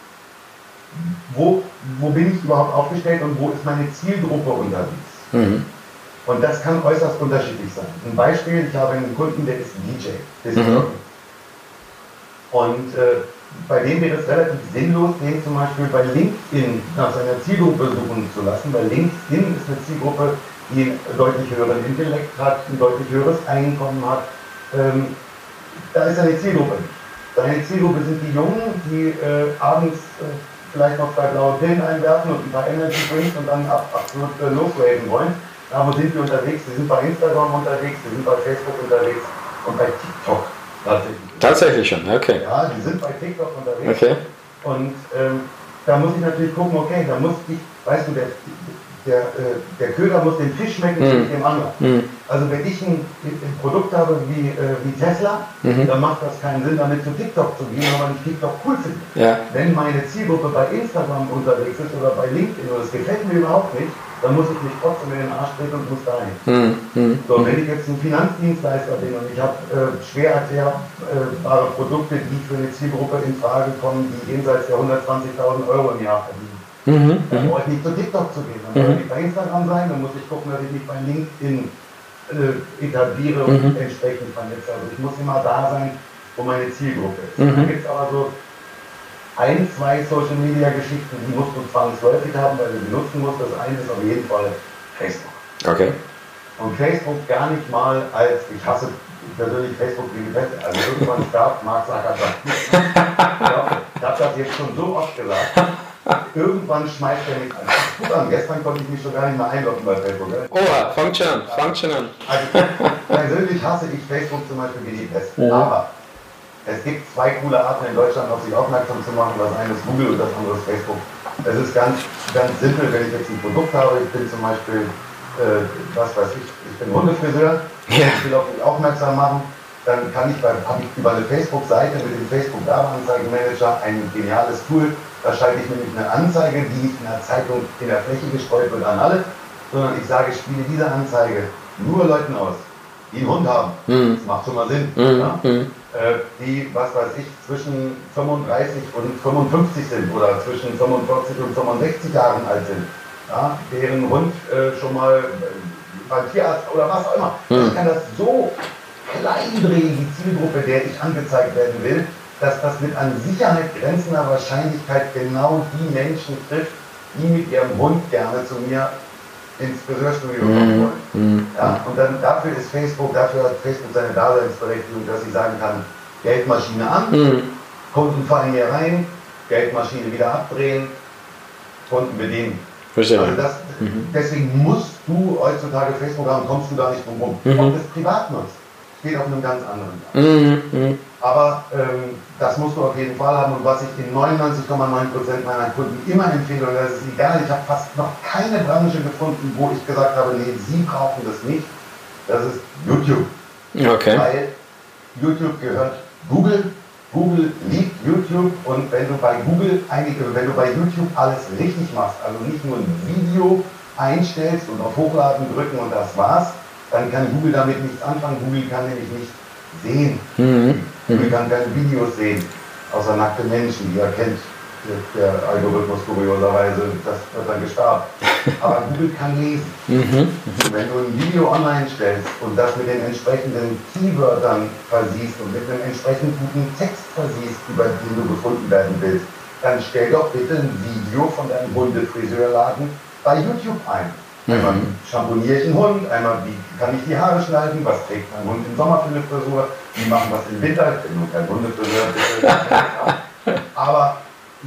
wo, 1.36 1.64
wo 2.00 2.10
bin 2.10 2.36
ich 2.36 2.44
überhaupt 2.44 2.74
aufgestellt 2.74 3.22
und 3.22 3.40
wo 3.40 3.50
ist 3.50 3.64
meine 3.66 3.92
Zielgruppe 3.94 4.50
unterwegs. 4.50 4.92
Mhm. 5.32 5.66
Und 6.26 6.44
das 6.44 6.62
kann 6.62 6.84
äußerst 6.84 7.20
unterschiedlich 7.20 7.74
sein. 7.74 7.86
Ein 8.06 8.16
Beispiel, 8.16 8.68
ich 8.70 8.76
habe 8.76 8.94
einen 8.94 9.16
Kunden, 9.16 9.46
der 9.46 9.60
ist 9.60 9.72
DJ, 9.88 10.10
der 10.44 10.52
ist 10.52 10.58
mhm. 10.58 10.84
Und 12.52 12.96
äh, 12.96 13.24
bei 13.68 13.84
dem 13.84 14.02
wäre 14.02 14.18
es 14.18 14.28
relativ 14.28 14.60
sinnlos, 14.74 15.16
den 15.22 15.44
zum 15.44 15.56
Beispiel 15.56 15.86
bei 15.92 16.04
LinkedIn 16.04 16.82
nach 16.98 17.14
seiner 17.14 17.42
Zielgruppe 17.44 17.86
suchen 17.86 18.30
zu 18.34 18.42
lassen, 18.42 18.74
weil 18.74 18.88
LinkedIn 18.88 19.56
ist 19.56 19.68
eine 19.68 19.86
Zielgruppe, 19.86 20.34
die 20.72 20.84
einen 20.84 21.00
deutlich 21.18 21.50
höheren 21.56 21.84
Intellekt 21.86 22.38
hat, 22.38 22.60
ein 22.70 22.80
deutlich 22.80 23.10
höheres 23.10 23.38
Einkommen 23.48 24.04
hat. 24.08 24.24
Ähm, 24.78 25.08
da 25.94 26.04
ist 26.06 26.18
seine 26.18 26.40
Zielgruppe. 26.40 26.76
Seine 27.36 27.64
Zielgruppe 27.66 28.04
sind 28.04 28.22
die 28.28 28.36
Jungen, 28.36 28.82
die 28.86 29.10
äh, 29.10 29.52
abends 29.60 29.98
äh, 30.20 30.26
vielleicht 30.72 30.98
noch 31.00 31.14
zwei 31.16 31.28
blaue 31.28 31.58
Pillen 31.58 31.82
einwerfen 31.82 32.32
und 32.32 32.46
ein 32.46 32.52
paar 32.52 32.68
Energy 32.68 33.00
Drinks 33.12 33.38
und 33.38 33.48
dann 33.48 33.68
ab, 33.70 33.90
absolut 33.94 34.30
äh, 34.42 34.54
losraven 34.54 35.10
wollen. 35.10 35.34
Da 35.70 35.86
wo 35.86 35.92
sind 35.92 36.14
wir 36.14 36.22
unterwegs? 36.22 36.64
Wir 36.68 36.76
sind 36.76 36.88
bei 36.88 37.02
Instagram 37.02 37.54
unterwegs, 37.54 37.98
wir 38.04 38.12
sind 38.12 38.26
bei 38.26 38.36
Facebook 38.38 38.84
unterwegs 38.84 39.22
und 39.66 39.78
bei 39.78 39.86
TikTok 39.86 40.48
tatsächlich. 40.84 41.20
Tatsächlich 41.40 41.90
schon, 41.90 42.10
okay. 42.10 42.42
Ja, 42.44 42.72
die 42.76 42.82
sind 42.82 43.02
bei 43.02 43.12
TikTok 43.20 43.52
unterwegs. 43.58 44.02
Okay. 44.02 44.16
Und 44.64 44.94
ähm, 45.16 45.42
da 45.86 45.98
muss 45.98 46.12
ich 46.16 46.22
natürlich 46.22 46.56
gucken, 46.56 46.78
okay, 46.78 47.06
da 47.08 47.20
muss 47.20 47.36
ich, 47.48 47.58
weißt 47.86 48.08
du, 48.08 48.12
der, 48.14 48.28
der, 49.06 49.20
äh, 49.22 49.56
der 49.80 49.92
Köder 49.94 50.24
muss 50.24 50.38
den 50.38 50.54
Fisch 50.54 50.76
schmecken, 50.76 51.00
mm. 51.00 51.22
nicht 51.22 51.34
dem 51.34 51.46
anderen. 51.46 51.72
Mm. 51.80 52.04
Also 52.30 52.46
wenn 52.52 52.62
ich 52.66 52.80
ein, 52.86 53.02
ein 53.26 53.56
Produkt 53.60 53.92
habe 53.92 54.22
wie, 54.30 54.50
äh, 54.50 54.78
wie 54.84 54.94
Tesla, 54.94 55.48
mm 55.64 55.88
dann 55.88 56.02
macht 56.02 56.22
das 56.22 56.40
keinen 56.40 56.64
Sinn, 56.64 56.78
damit 56.78 57.04
zu 57.04 57.10
TikTok 57.12 57.58
zu 57.58 57.66
gehen, 57.66 57.82
weil 57.82 58.00
man 58.06 58.12
nicht 58.14 58.24
TikTok 58.24 58.54
cool 58.64 58.78
findet. 58.78 59.02
Ja. 59.16 59.40
Wenn 59.52 59.74
meine 59.74 60.06
Zielgruppe 60.06 60.50
bei 60.50 60.68
Instagram 60.78 61.28
unterwegs 61.32 61.80
ist 61.80 61.90
oder 62.00 62.12
bei 62.12 62.28
LinkedIn 62.28 62.70
oder 62.70 62.82
das 62.82 62.92
gefällt 62.92 63.26
mir 63.26 63.40
überhaupt 63.40 63.74
nicht, 63.80 63.90
dann 64.22 64.36
muss 64.36 64.46
ich 64.46 64.62
mich 64.62 64.74
trotzdem 64.82 65.14
in 65.14 65.20
den 65.26 65.32
Arsch 65.32 65.58
treten 65.58 65.74
und 65.74 65.90
muss 65.90 66.04
dahin. 66.06 66.36
Mhm. 66.94 67.20
So, 67.28 67.46
wenn 67.46 67.64
ich 67.64 67.68
jetzt 67.68 67.88
ein 67.88 67.98
Finanzdienstleister 67.98 68.96
bin 69.02 69.16
und 69.16 69.26
ich 69.32 69.40
habe 69.40 69.58
äh, 69.74 69.98
schwer 70.04 70.46
erklärbare 70.46 71.72
Produkte, 71.76 72.20
die 72.20 72.40
für 72.46 72.62
eine 72.62 72.72
Zielgruppe 72.72 73.24
in 73.26 73.36
Frage 73.42 73.72
kommen, 73.82 74.06
die 74.06 74.32
jenseits 74.32 74.68
der 74.68 74.78
120.000 74.78 75.66
Euro 75.66 75.98
im 75.98 76.04
Jahr 76.04 76.28
verdienen, 76.30 76.60
mhm. 76.86 77.18
dann 77.32 77.50
brauche 77.50 77.62
ich 77.66 77.68
nicht 77.74 77.84
zu 77.84 77.92
TikTok 77.96 78.34
zu 78.36 78.42
gehen. 78.46 78.62
Dann 78.62 78.76
mhm. 78.76 78.90
muss 78.92 79.02
ich 79.02 79.10
bei 79.10 79.20
Instagram 79.22 79.68
sein, 79.68 79.90
dann 79.90 80.02
muss 80.02 80.12
ich 80.14 80.28
gucken, 80.30 80.52
dass 80.52 80.62
ich 80.62 80.72
mich 80.72 80.86
bei 80.86 81.00
LinkedIn 81.02 81.72
äh, 82.32 82.86
etabliere 82.86 83.44
und 83.44 83.64
mhm. 83.64 83.82
entsprechend 83.82 84.34
vernetze. 84.34 84.72
Also 84.72 84.86
ich 84.92 85.00
muss 85.00 85.14
immer 85.20 85.42
da 85.44 85.72
sein, 85.72 85.92
wo 86.36 86.44
meine 86.44 86.72
Zielgruppe 86.72 87.22
ist. 87.28 87.40
Mhm. 87.40 87.56
Dann 87.56 87.68
gibt 87.68 87.84
es 87.84 87.90
aber 87.90 88.08
so 88.12 88.32
ein, 89.38 89.68
zwei 89.78 90.04
Social 90.04 90.36
Media 90.36 90.70
Geschichten, 90.70 91.18
die 91.28 91.36
musst 91.36 91.56
du 91.56 91.64
zwangsläufig 91.72 92.36
haben, 92.36 92.60
weil 92.60 92.74
du 92.74 92.80
benutzen 92.86 93.22
musst. 93.22 93.40
Das 93.40 93.60
eine 93.60 93.80
ist 93.80 93.90
auf 93.90 94.04
jeden 94.04 94.28
Fall 94.28 94.52
Facebook. 94.98 95.32
Okay. 95.66 95.92
Und 96.60 96.76
Facebook 96.76 97.28
gar 97.28 97.50
nicht 97.50 97.70
mal 97.72 98.04
als, 98.14 98.42
ich 98.54 98.66
hasse 98.66 98.90
persönlich 99.38 99.78
Facebook 99.78 100.10
wie 100.14 100.30
die 100.30 100.36
Wette. 100.36 100.60
Also 100.66 100.80
irgendwann 100.92 101.24
starb 101.30 101.64
Mark 101.64 101.86
Zuckerberg. 101.86 102.36
ja, 103.42 103.82
ich 103.96 104.04
habe 104.04 104.18
das 104.20 104.38
jetzt 104.38 104.56
schon 104.56 104.76
so 104.76 104.98
oft 104.98 105.16
gesagt. 105.16 105.58
Irgendwann 106.36 106.88
schmeißt 106.88 107.22
er 107.30 107.44
mich 107.44 107.54
an. 107.54 107.68
Gut 107.98 108.12
an, 108.14 108.30
gestern 108.30 108.64
konnte 108.64 108.82
ich 108.84 108.90
mich 108.90 109.02
schon 109.02 109.14
gar 109.14 109.28
nicht 109.28 109.38
mehr 109.38 109.50
einloggen 109.50 109.84
bei 109.86 109.96
Facebook. 109.96 110.30
Oh, 110.50 110.58
fangt 110.96 111.18
schon 111.18 111.28
an, 111.28 111.42
fangt 111.58 111.78
schon 111.78 111.92
an. 111.92 112.10
Also, 112.28 112.68
persönlich 113.08 113.64
hasse 113.64 113.88
ich 113.92 114.00
Facebook 114.08 114.48
zum 114.48 114.58
Beispiel 114.58 114.82
wie 114.86 114.98
die 114.98 115.06
Pest. 115.06 115.32
Ja. 115.38 115.54
Aber 115.54 115.90
es 116.66 116.84
gibt 116.84 117.02
zwei 117.14 117.32
coole 117.42 117.60
Arten 117.60 117.86
in 117.88 117.96
Deutschland, 117.96 118.32
auf 118.32 118.44
sich 118.44 118.54
aufmerksam 118.56 119.04
zu 119.04 119.12
machen. 119.12 119.34
Das 119.38 119.58
eine 119.58 119.74
ist 119.74 119.86
Google 119.86 120.12
und 120.14 120.20
das 120.20 120.30
andere 120.38 120.56
ist 120.58 120.66
Facebook. 120.66 120.98
Es 121.44 121.56
ist 121.56 121.74
ganz, 121.74 121.98
ganz 122.34 122.52
simpel, 122.60 122.92
wenn 122.92 123.08
ich 123.08 123.14
jetzt 123.14 123.30
ein 123.30 123.40
Produkt 123.42 123.74
habe. 123.74 124.00
Ich 124.04 124.10
bin 124.12 124.30
zum 124.30 124.42
Beispiel, 124.42 124.88
äh, 125.40 125.66
was 125.96 126.16
weiß 126.16 126.30
ich, 126.36 126.46
ich 126.46 126.78
bin 126.80 126.94
Hundefriseur. 126.94 127.62
Ja. 127.90 128.08
Ich 128.08 128.26
will 128.26 128.36
auf 128.36 128.46
mich 128.54 128.62
aufmerksam 128.62 129.16
machen. 129.16 129.42
Dann 129.86 130.14
kann 130.14 130.30
ich, 130.30 130.44
habe 130.44 130.84
ich 130.84 130.98
über 130.98 131.12
eine 131.12 131.26
Facebook-Seite 131.26 131.96
mit 131.98 132.14
dem 132.14 132.28
Facebook 132.30 132.66
Werbeanzeigenmanager 132.68 133.82
ein 133.84 134.12
geniales 134.14 134.60
Tool. 134.68 134.94
Da 135.24 135.34
schalte 135.34 135.60
ich 135.62 135.70
nämlich 135.70 135.90
eine 135.98 136.10
Anzeige, 136.10 136.64
die 136.64 136.88
nicht 136.88 137.00
in 137.00 137.06
der 137.06 137.22
Zeitung 137.22 137.66
in 137.80 137.88
der 137.88 138.02
Fläche 138.04 138.26
gestreut 138.32 138.72
wird 138.72 138.84
an 138.86 139.00
alle, 139.00 139.24
sondern 139.72 139.94
ich 140.02 140.08
sage, 140.08 140.32
ich 140.32 140.38
spiele 140.38 140.64
diese 140.70 140.90
Anzeige 140.90 141.44
nur 141.80 142.06
Leuten 142.06 142.36
aus, 142.36 142.56
die 143.12 143.20
einen 143.20 143.30
Hund 143.30 143.48
haben. 143.48 143.72
Mhm. 143.88 144.16
Das 144.16 144.26
macht 144.26 144.46
schon 144.46 144.56
mal 144.56 144.68
Sinn. 144.68 144.92
Mhm. 144.96 145.20
Ja? 145.20 145.40
Mhm. 145.44 145.72
Äh, 145.94 146.20
die, 146.40 146.70
was 146.74 146.96
weiß 146.96 147.12
ich, 147.18 147.26
zwischen 147.46 147.98
35 148.16 148.84
und 148.96 149.20
55 149.22 149.88
sind 149.88 150.16
oder 150.16 150.40
zwischen 150.44 150.78
45 150.78 151.40
und 151.44 151.54
65 151.54 152.14
Jahren 152.14 152.46
alt 152.48 152.68
sind, 152.68 152.86
ja, 153.28 153.58
deren 153.72 154.10
Hund 154.10 154.34
äh, 154.52 154.80
schon 154.80 154.94
mal 154.94 155.18
äh, 155.18 155.24
beim 156.08 156.32
Tierarzt 156.32 156.66
oder 156.74 156.88
was 156.90 157.06
auch 157.08 157.16
immer. 157.16 157.36
Mhm. 157.50 157.68
Ich 157.68 157.76
kann 157.76 157.88
das 157.88 158.04
so 158.18 158.52
klein 159.20 159.64
drehen, 159.64 159.98
die 159.98 160.24
Zielgruppe, 160.24 160.60
der 160.62 160.86
ich 160.86 161.02
angezeigt 161.02 161.56
werden 161.56 161.84
will, 161.84 162.08
dass 162.40 162.62
das 162.62 162.80
mit 162.80 162.96
an 162.96 163.14
Sicherheit 163.26 163.70
grenzender 163.80 164.30
Wahrscheinlichkeit 164.30 165.14
genau 165.14 165.66
die 165.74 165.94
Menschen 165.94 166.38
trifft, 166.48 166.72
die 167.16 167.28
mit 167.28 167.52
ihrem 167.52 167.78
Hund 167.78 168.10
gerne 168.12 168.46
zu 168.48 168.56
mir 168.56 168.90
ins 169.60 169.82
Friseurstudio 169.86 170.40
kommen 170.40 170.78
mhm. 170.78 170.82
wollen. 170.82 171.02
Mhm. 171.14 171.48
Ja, 171.58 171.82
und 171.86 171.98
dann 171.98 172.22
dafür 172.22 172.52
ist 172.58 172.70
Facebook, 172.70 173.14
dafür 173.14 173.44
hat 173.44 173.58
Facebook 173.62 173.94
seine 173.94 174.14
Daseinsberechtigung, 174.14 175.06
dass 175.06 175.26
ich 175.26 175.34
sagen 175.34 175.54
kann, 175.60 175.84
Geldmaschine 176.24 176.90
an, 176.90 177.12
mhm. 177.12 177.44
Kunden 177.94 178.26
fallen 178.26 178.54
hier 178.54 178.70
rein, 178.70 179.06
Geldmaschine 179.50 180.12
wieder 180.12 180.34
abdrehen, 180.34 180.88
Kunden 181.90 182.18
bedienen. 182.18 182.60
Verstehe. 182.94 183.20
Also 183.20 183.36
das, 183.36 183.52
mhm. 183.80 184.08
Deswegen 184.14 184.64
musst 184.64 184.92
du 185.08 185.38
heutzutage 185.42 185.94
Facebook 185.96 186.28
haben, 186.28 186.48
kommst 186.48 186.72
du 186.72 186.76
da 186.76 186.92
nicht 186.92 187.06
drum 187.06 187.22
rum. 187.22 187.40
Mhm. 187.44 187.60
Ob 187.60 187.74
das 187.74 187.84
privat 187.88 188.32
nutzt, 188.32 188.56
steht 189.00 189.18
auf 189.18 189.28
einem 189.28 189.42
ganz 189.42 189.62
anderen 189.66 189.92
Blatt. 190.00 190.98
Aber 191.22 191.66
ähm, 191.74 192.16
das 192.40 192.58
musst 192.58 192.78
du 192.78 192.84
auf 192.86 192.98
jeden 192.98 193.16
Fall 193.18 193.38
haben. 193.38 193.54
Und 193.54 193.66
was 193.66 193.82
ich 193.82 194.06
in 194.06 194.16
99,9% 194.16 195.46
meiner 195.46 195.70
Kunden 195.76 196.10
immer 196.10 196.32
empfehle, 196.32 196.66
und 196.68 196.76
das 196.76 196.92
ist 196.92 197.14
egal, 197.14 197.42
ich 197.44 197.52
habe 197.52 197.62
fast 197.68 197.96
noch 197.98 198.10
keine 198.24 198.60
Branche 198.60 199.02
gefunden, 199.02 199.54
wo 199.58 199.72
ich 199.76 199.86
gesagt 199.86 200.16
habe, 200.16 200.36
nee, 200.36 200.54
sie 200.68 200.84
brauchen 200.84 201.24
das 201.26 201.44
nicht, 201.44 201.66
das 202.28 202.46
ist 202.46 202.60
YouTube. 202.88 203.26
Okay. 203.76 204.18
Weil 204.18 204.50
YouTube 205.22 205.60
gehört 205.62 205.96
Google. 206.30 206.72
Google 207.12 207.52
liebt 207.72 208.06
YouTube 208.06 208.54
und 208.66 208.92
wenn 208.92 209.08
du 209.08 209.16
bei 209.16 209.38
Google 209.42 209.82
einige, 209.90 210.34
wenn 210.36 210.46
du 210.46 210.54
bei 210.54 210.68
YouTube 210.68 211.10
alles 211.16 211.40
richtig 211.60 211.92
machst, 211.96 212.18
also 212.24 212.38
nicht 212.46 212.64
nur 212.64 212.78
ein 212.78 213.02
Video 213.08 213.64
einstellst 213.98 214.70
und 214.70 214.80
auf 214.80 214.96
Hochladen 214.96 215.48
drücken 215.56 215.80
und 215.80 215.92
das 215.92 216.16
war's, 216.16 216.50
dann 216.92 217.12
kann 217.12 217.28
Google 217.34 217.52
damit 217.52 217.82
nichts 217.82 218.02
anfangen. 218.04 218.38
Google 218.46 218.70
kann 218.70 218.88
nämlich 218.88 219.10
nicht 219.10 219.32
sehen. 219.84 220.20
Mhm. 220.38 220.82
Google 221.08 221.30
kann 221.30 221.50
keine 221.50 221.74
Videos 221.76 222.16
sehen, 222.18 222.44
außer 222.92 223.16
nackte 223.16 223.44
Menschen, 223.44 223.92
die 223.94 224.00
er 224.00 224.12
kennt. 224.12 224.38
der 225.14 225.34
Algorithmus 225.50 226.00
kurioserweise, 226.06 226.84
das 227.04 227.18
wird 227.36 227.50
dann 227.50 227.62
gestartet. 227.62 228.10
Aber 228.62 228.84
Google 228.90 229.12
kann 229.20 229.36
lesen. 229.42 229.66
Mhm. 229.88 230.30
Wenn 230.72 230.88
du 230.88 231.00
ein 231.00 231.20
Video 231.20 231.52
online 231.52 231.88
stellst 231.94 232.28
und 232.42 232.56
das 232.56 232.76
mit 232.78 232.88
den 232.88 233.02
entsprechenden 233.02 233.78
Keywörtern 233.94 234.70
versiehst 234.90 235.36
und 235.44 235.52
mit 235.52 235.70
einem 235.70 235.82
entsprechend 235.84 236.34
guten 236.40 236.66
Text 236.78 237.04
versiehst, 237.14 237.60
über 237.68 237.86
den 237.86 238.16
du 238.16 238.36
gefunden 238.36 238.70
werden 238.70 238.96
willst, 239.02 239.26
dann 239.62 239.82
stell 239.82 240.12
doch 240.12 240.30
bitte 240.30 240.56
ein 240.56 240.72
Video 240.88 241.28
von 241.28 241.50
deinem 241.50 241.76
Hundefriseurladen 241.76 242.90
bei 243.24 243.40
YouTube 243.42 243.82
ein. 243.88 244.10
Einmal, 244.52 244.74
wie 244.76 245.10
schamponiere 245.10 245.60
ich 245.60 245.66
einen 245.66 245.76
Hund, 245.76 246.10
einmal, 246.10 246.38
wie 246.46 246.80
kann 246.80 246.96
ich 246.96 247.06
die 247.06 247.16
Haare 247.16 247.40
schneiden, 247.40 247.86
was 247.86 248.08
trägt 248.08 248.26
mein 248.34 248.52
Hund 248.52 248.66
im 248.66 248.76
Sommer 248.76 249.00
für 249.00 249.14
eine 249.14 249.22
Frisur, 249.24 249.68
wie 249.94 250.10
machen 250.10 250.32
wir 250.32 250.40
es 250.40 250.50
im 250.50 250.62
Winter, 250.62 250.94
ich 250.96 251.10
bin 251.10 251.20
nur 251.20 251.30
kein 251.32 251.48
Hundefriseur. 251.48 252.08
Aber 253.76 254.18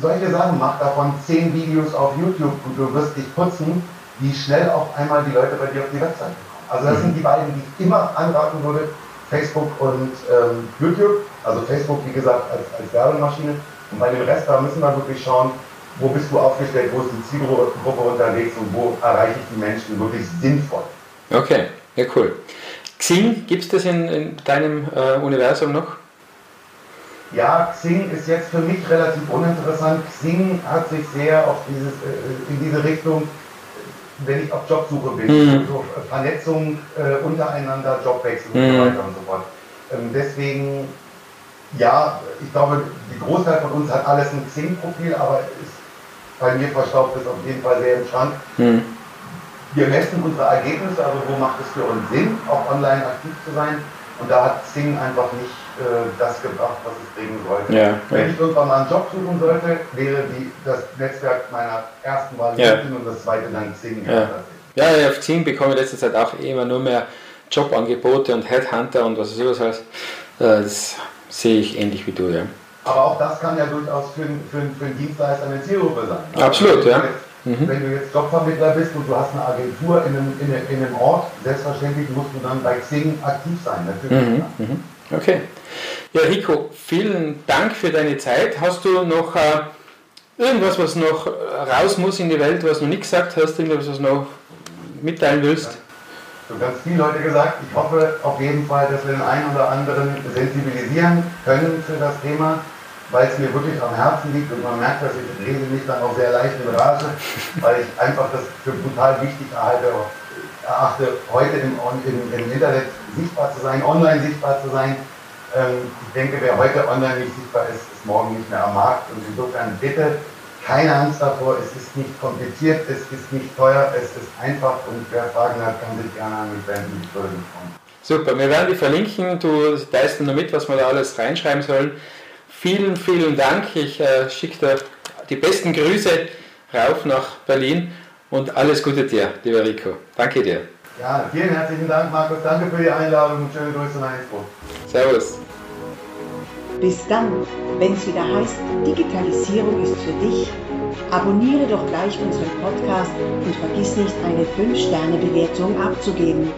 solche 0.01 0.31
Sachen, 0.31 0.59
mach 0.59 0.79
davon 0.79 1.12
zehn 1.27 1.53
Videos 1.53 1.95
auf 1.95 2.12
YouTube 2.16 2.55
und 2.64 2.79
du 2.79 2.95
wirst 2.95 3.16
dich 3.16 3.35
putzen, 3.35 3.83
wie 4.21 4.33
schnell 4.33 4.71
auf 4.71 4.97
einmal 4.97 5.25
die 5.25 5.33
Leute 5.33 5.57
bei 5.57 5.66
dir 5.66 5.83
auf 5.83 5.90
die 5.92 6.01
Webseite 6.01 6.31
kommen. 6.31 6.62
Also 6.68 6.87
das 6.87 6.99
mhm. 6.99 7.03
sind 7.03 7.16
die 7.16 7.21
beiden, 7.21 7.53
die 7.53 7.61
ich 7.61 7.87
immer 7.87 8.11
anraten 8.14 8.62
würde, 8.62 8.88
Facebook 9.31 9.68
und 9.81 10.12
ähm, 10.31 10.68
YouTube. 10.79 11.23
Also 11.42 11.62
Facebook, 11.62 12.01
wie 12.07 12.12
gesagt, 12.12 12.45
als, 12.53 12.62
als 12.81 12.92
Werbemaschine. 12.92 13.57
Und 13.90 13.99
bei 13.99 14.11
dem 14.11 14.23
Rest, 14.23 14.49
da 14.49 14.61
müssen 14.61 14.81
wir 14.81 14.95
wirklich 14.95 15.23
schauen, 15.23 15.51
wo 15.98 16.09
bist 16.09 16.31
du 16.31 16.38
aufgestellt, 16.38 16.90
wo 16.92 17.02
ist 17.02 17.11
die 17.12 17.31
Zielgruppe 17.31 18.00
unterwegs 18.00 18.57
und 18.59 18.72
wo 18.74 18.96
erreiche 19.02 19.37
ich 19.40 19.55
die 19.55 19.61
Menschen 19.61 20.00
wirklich 20.00 20.26
sinnvoll. 20.40 20.85
Okay, 21.31 21.66
ja 21.96 22.05
cool. 22.16 22.37
Xing, 22.98 23.46
gibt 23.46 23.64
es 23.64 23.68
das 23.68 23.85
in, 23.85 24.09
in 24.09 24.37
deinem 24.44 24.87
äh, 24.94 25.16
Universum 25.16 25.72
noch? 25.72 25.96
Ja, 27.33 27.72
Xing 27.74 28.11
ist 28.11 28.28
jetzt 28.28 28.50
für 28.50 28.59
mich 28.59 28.88
relativ 28.88 29.22
uninteressant. 29.28 30.02
Xing 30.09 30.61
hat 30.70 30.88
sich 30.90 31.00
sehr 31.14 31.46
auf 31.46 31.57
dieses, 31.68 31.92
äh, 31.94 32.50
in 32.50 32.61
diese 32.62 32.85
Richtung, 32.85 33.26
wenn 34.18 34.44
ich 34.44 34.52
auf 34.52 34.68
Jobsuche 34.68 35.16
bin, 35.16 35.26
mhm. 35.26 35.66
so 35.66 35.85
Vernetzung 36.09 36.78
äh, 36.96 37.24
untereinander, 37.24 37.98
Jobwechsel 38.05 38.50
mhm. 38.52 38.61
und 38.61 38.66
so 38.66 38.72
mhm. 38.72 38.81
weiter 38.81 39.05
und 39.05 39.14
so 39.14 39.22
fort. 39.26 39.42
Ähm, 39.92 40.11
deswegen, 40.14 40.88
ja, 41.78 42.20
ich 42.40 42.52
glaube, 42.52 42.83
die 43.12 43.18
Großteil 43.18 43.62
von 43.62 43.72
uns 43.72 43.90
hat 43.90 44.07
alles 44.07 44.31
ein 44.33 44.46
Xing-Profil, 44.46 45.14
aber 45.14 45.40
ist 45.40 45.82
bei 46.42 46.55
mir 46.57 46.68
verstaubt 46.68 47.16
es 47.16 47.26
auf 47.26 47.38
jeden 47.46 47.62
Fall 47.62 47.81
sehr 47.81 47.94
im 48.00 48.07
Schrank. 48.09 48.33
Mhm. 48.59 48.83
Wir 49.74 49.87
messen 49.87 50.22
unsere 50.22 50.48
Ergebnisse, 50.48 51.02
also 51.02 51.18
wo 51.28 51.38
macht 51.38 51.61
es 51.62 51.72
für 51.72 51.85
uns 51.85 52.02
Sinn, 52.11 52.37
auch 52.46 52.70
online 52.70 53.07
aktiv 53.07 53.33
zu 53.46 53.55
sein. 53.55 53.78
Und 54.20 54.31
da 54.31 54.44
hat 54.44 54.64
Xing 54.64 54.98
einfach 54.98 55.33
nicht 55.33 55.55
äh, 55.81 56.11
das 56.18 56.42
gebracht, 56.42 56.76
was 56.85 56.92
es 56.92 57.09
bringen 57.16 57.40
sollte. 57.48 57.72
Ja, 57.72 57.98
Wenn 58.11 58.31
ich 58.31 58.38
irgendwann 58.38 58.68
mal 58.68 58.81
einen 58.83 58.90
Job 58.90 59.09
suchen 59.11 59.40
sollte, 59.40 59.81
wäre 59.92 60.24
die, 60.28 60.52
das 60.64 60.81
Netzwerk 60.98 61.50
meiner 61.50 61.85
ersten 62.02 62.38
Wahl 62.38 62.59
ja. 62.59 62.74
und 62.74 63.07
das 63.07 63.22
zweite 63.22 63.48
dann 63.50 63.72
Xing. 63.72 64.05
Ja. 64.07 64.28
ja, 64.74 64.96
ja, 64.96 65.09
auf 65.09 65.20
Xing 65.20 65.44
bekomme 65.44 65.74
ich 65.74 65.81
letzte 65.81 65.96
Zeit 65.96 66.14
auch 66.14 66.38
immer 66.38 66.66
nur 66.66 66.81
mehr 66.81 67.07
Jobangebote 67.50 68.35
und 68.35 68.42
Headhunter 68.42 69.07
und 69.07 69.16
was 69.16 69.28
es 69.28 69.37
sowas 69.38 69.61
heißt. 69.61 69.81
Äh, 69.81 70.62
das 70.62 70.96
sehe 71.31 71.61
ich 71.61 71.81
ähnlich 71.81 72.07
wie 72.07 72.12
du, 72.12 72.28
ja. 72.28 72.42
Aber 72.85 73.05
auch 73.05 73.18
das 73.18 73.40
kann 73.40 73.57
ja 73.57 73.66
durchaus 73.66 74.07
für, 74.14 74.23
für, 74.51 74.62
für 74.79 74.85
einen 74.87 74.99
Dienstleister 74.99 75.47
eine 75.47 75.62
Zielgruppe 75.62 76.07
sein. 76.07 76.42
Absolut, 76.42 76.85
ja. 76.85 77.05
Mhm. 77.45 77.68
Wenn 77.68 77.81
du 77.81 77.92
jetzt 77.92 78.14
Jobvermittler 78.14 78.71
bist 78.71 78.95
und 78.95 79.09
du 79.09 79.16
hast 79.16 79.33
eine 79.33 79.45
Agentur 79.45 80.05
in 80.07 80.16
einem, 80.16 80.33
in 80.40 80.77
in 80.77 80.85
einem 80.85 80.95
Ort, 80.97 81.27
selbstverständlich 81.45 82.09
musst 82.11 82.31
du 82.35 82.40
dann 82.40 82.62
bei 82.62 82.75
Xing 82.77 83.18
aktiv 83.23 83.59
sein, 83.64 83.87
natürlich. 83.87 84.29
Mhm. 84.29 84.45
Mhm. 84.59 84.85
Okay. 85.11 85.40
Ja, 86.12 86.21
Rico, 86.23 86.71
vielen 86.73 87.42
Dank 87.47 87.73
für 87.73 87.90
deine 87.90 88.16
Zeit. 88.18 88.61
Hast 88.61 88.85
du 88.85 89.03
noch 89.05 89.35
äh, 89.35 89.40
irgendwas, 90.38 90.79
was 90.79 90.95
noch 90.95 91.27
raus 91.27 91.99
muss 91.99 92.21
in 92.21 92.31
die 92.31 92.38
Welt, 92.38 92.64
was 92.64 92.79
du 92.79 92.85
noch 92.85 92.90
nicht 92.90 93.03
gesagt 93.03 93.37
hast, 93.37 93.59
irgendwas, 93.59 93.88
was 93.88 93.97
du 93.97 94.03
noch 94.03 94.27
mitteilen 95.01 95.42
willst? 95.42 95.73
Ja. 95.73 95.79
So 96.49 96.59
ganz 96.59 96.79
viele 96.85 96.97
Leute 96.97 97.21
gesagt, 97.21 97.55
ich 97.68 97.77
hoffe 97.77 98.16
auf 98.23 98.40
jeden 98.40 98.66
Fall, 98.66 98.87
dass 98.90 99.07
wir 99.07 99.14
den 99.14 99.23
einen 99.23 99.55
oder 99.55 99.71
anderen 99.71 100.16
sensibilisieren 100.35 101.23
können 101.45 101.83
für 101.87 101.97
das 101.99 102.21
Thema 102.21 102.59
weil 103.12 103.29
es 103.29 103.38
mir 103.38 103.53
wirklich 103.53 103.81
am 103.81 103.94
Herzen 103.94 104.33
liegt 104.33 104.51
und 104.51 104.64
man 104.64 104.81
merkt, 104.81 105.03
dass 105.03 105.12
ich 105.12 105.46
rede 105.46 105.61
mich 105.66 105.83
dann 105.87 106.03
auch 106.03 106.16
sehr 106.16 106.33
leicht 106.33 106.55
in 106.64 106.75
Rage, 106.75 107.07
weil 107.61 107.85
ich 107.85 108.01
einfach 108.01 108.33
das 108.33 108.42
für 108.64 108.72
brutal 108.72 109.20
wichtig 109.20 109.46
erhalte, 109.53 109.92
erachte, 110.66 111.09
heute 111.31 111.59
im, 111.59 111.77
im, 112.07 112.33
im 112.33 112.53
Internet 112.53 112.87
sichtbar 113.14 113.55
zu 113.55 113.61
sein, 113.62 113.85
online 113.85 114.22
sichtbar 114.22 114.62
zu 114.64 114.70
sein. 114.70 114.96
Ähm, 115.55 115.92
ich 116.07 116.12
denke, 116.14 116.38
wer 116.40 116.57
heute 116.57 116.88
online 116.88 117.20
nicht 117.20 117.37
sichtbar 117.37 117.66
ist, 117.68 117.85
ist 117.92 118.07
morgen 118.07 118.38
nicht 118.38 118.48
mehr 118.48 118.64
am 118.64 118.75
Markt. 118.75 119.11
Und 119.12 119.22
insofern 119.29 119.77
bitte 119.79 120.16
keine 120.66 120.94
Angst 120.94 121.20
davor, 121.20 121.59
es 121.59 121.77
ist 121.77 121.94
nicht 121.96 122.18
kompliziert, 122.20 122.88
es 122.88 123.01
ist 123.12 123.33
nicht 123.33 123.55
teuer, 123.57 123.92
es 123.96 124.11
ist 124.16 124.31
einfach 124.40 124.79
und 124.88 125.05
wer 125.11 125.25
Fragen 125.25 125.61
hat, 125.64 125.83
kann 125.83 126.01
sich 126.01 126.14
gerne 126.14 126.37
an 126.37 126.57
mich 126.57 126.66
wenden. 126.66 127.03
Super, 128.01 128.38
wir 128.38 128.48
werden 128.48 128.68
die 128.70 128.77
verlinken, 128.77 129.38
du 129.38 129.77
teilst 129.77 130.20
dann 130.20 130.35
mit, 130.35 130.53
was 130.53 130.68
wir 130.68 130.77
da 130.77 130.87
alles 130.87 131.18
reinschreiben 131.18 131.62
sollen. 131.62 131.92
Vielen, 132.62 132.96
vielen 132.96 133.37
Dank. 133.37 133.75
Ich 133.75 133.98
äh, 133.98 134.31
schicke 134.31 134.57
dir 134.59 134.77
die 135.29 135.35
besten 135.35 135.72
Grüße 135.72 136.11
rauf 136.72 137.05
nach 137.05 137.38
Berlin 137.44 137.90
und 138.31 138.57
alles 138.57 138.85
Gute 138.85 139.05
dir, 139.05 139.31
lieber 139.42 139.64
Rico. 139.64 139.96
Danke 140.16 140.44
dir. 140.44 140.61
Ja, 141.01 141.29
vielen 141.33 141.48
herzlichen 141.48 141.88
Dank, 141.88 142.12
Markus. 142.12 142.38
Danke 142.44 142.70
für 142.70 142.81
die 142.81 142.88
Einladung 142.88 143.46
und 143.46 143.53
schöne 143.53 143.72
Grüße 143.72 143.98
nach 143.98 144.12
Innsbruck. 144.16 144.44
Servus. 144.87 145.40
Bis 146.81 147.05
dann, 147.09 147.33
wenn 147.81 147.94
es 147.94 148.07
wieder 148.07 148.22
heißt, 148.22 148.55
Digitalisierung 148.87 149.83
ist 149.83 149.96
für 149.96 150.25
dich. 150.25 150.48
Abonniere 151.11 151.66
doch 151.66 151.85
gleich 151.88 152.16
unseren 152.20 152.51
Podcast 152.62 153.11
und 153.44 153.57
vergiss 153.57 153.96
nicht, 153.96 154.14
eine 154.25 154.44
5-Sterne-Bewertung 154.44 155.83
abzugeben. 155.83 156.53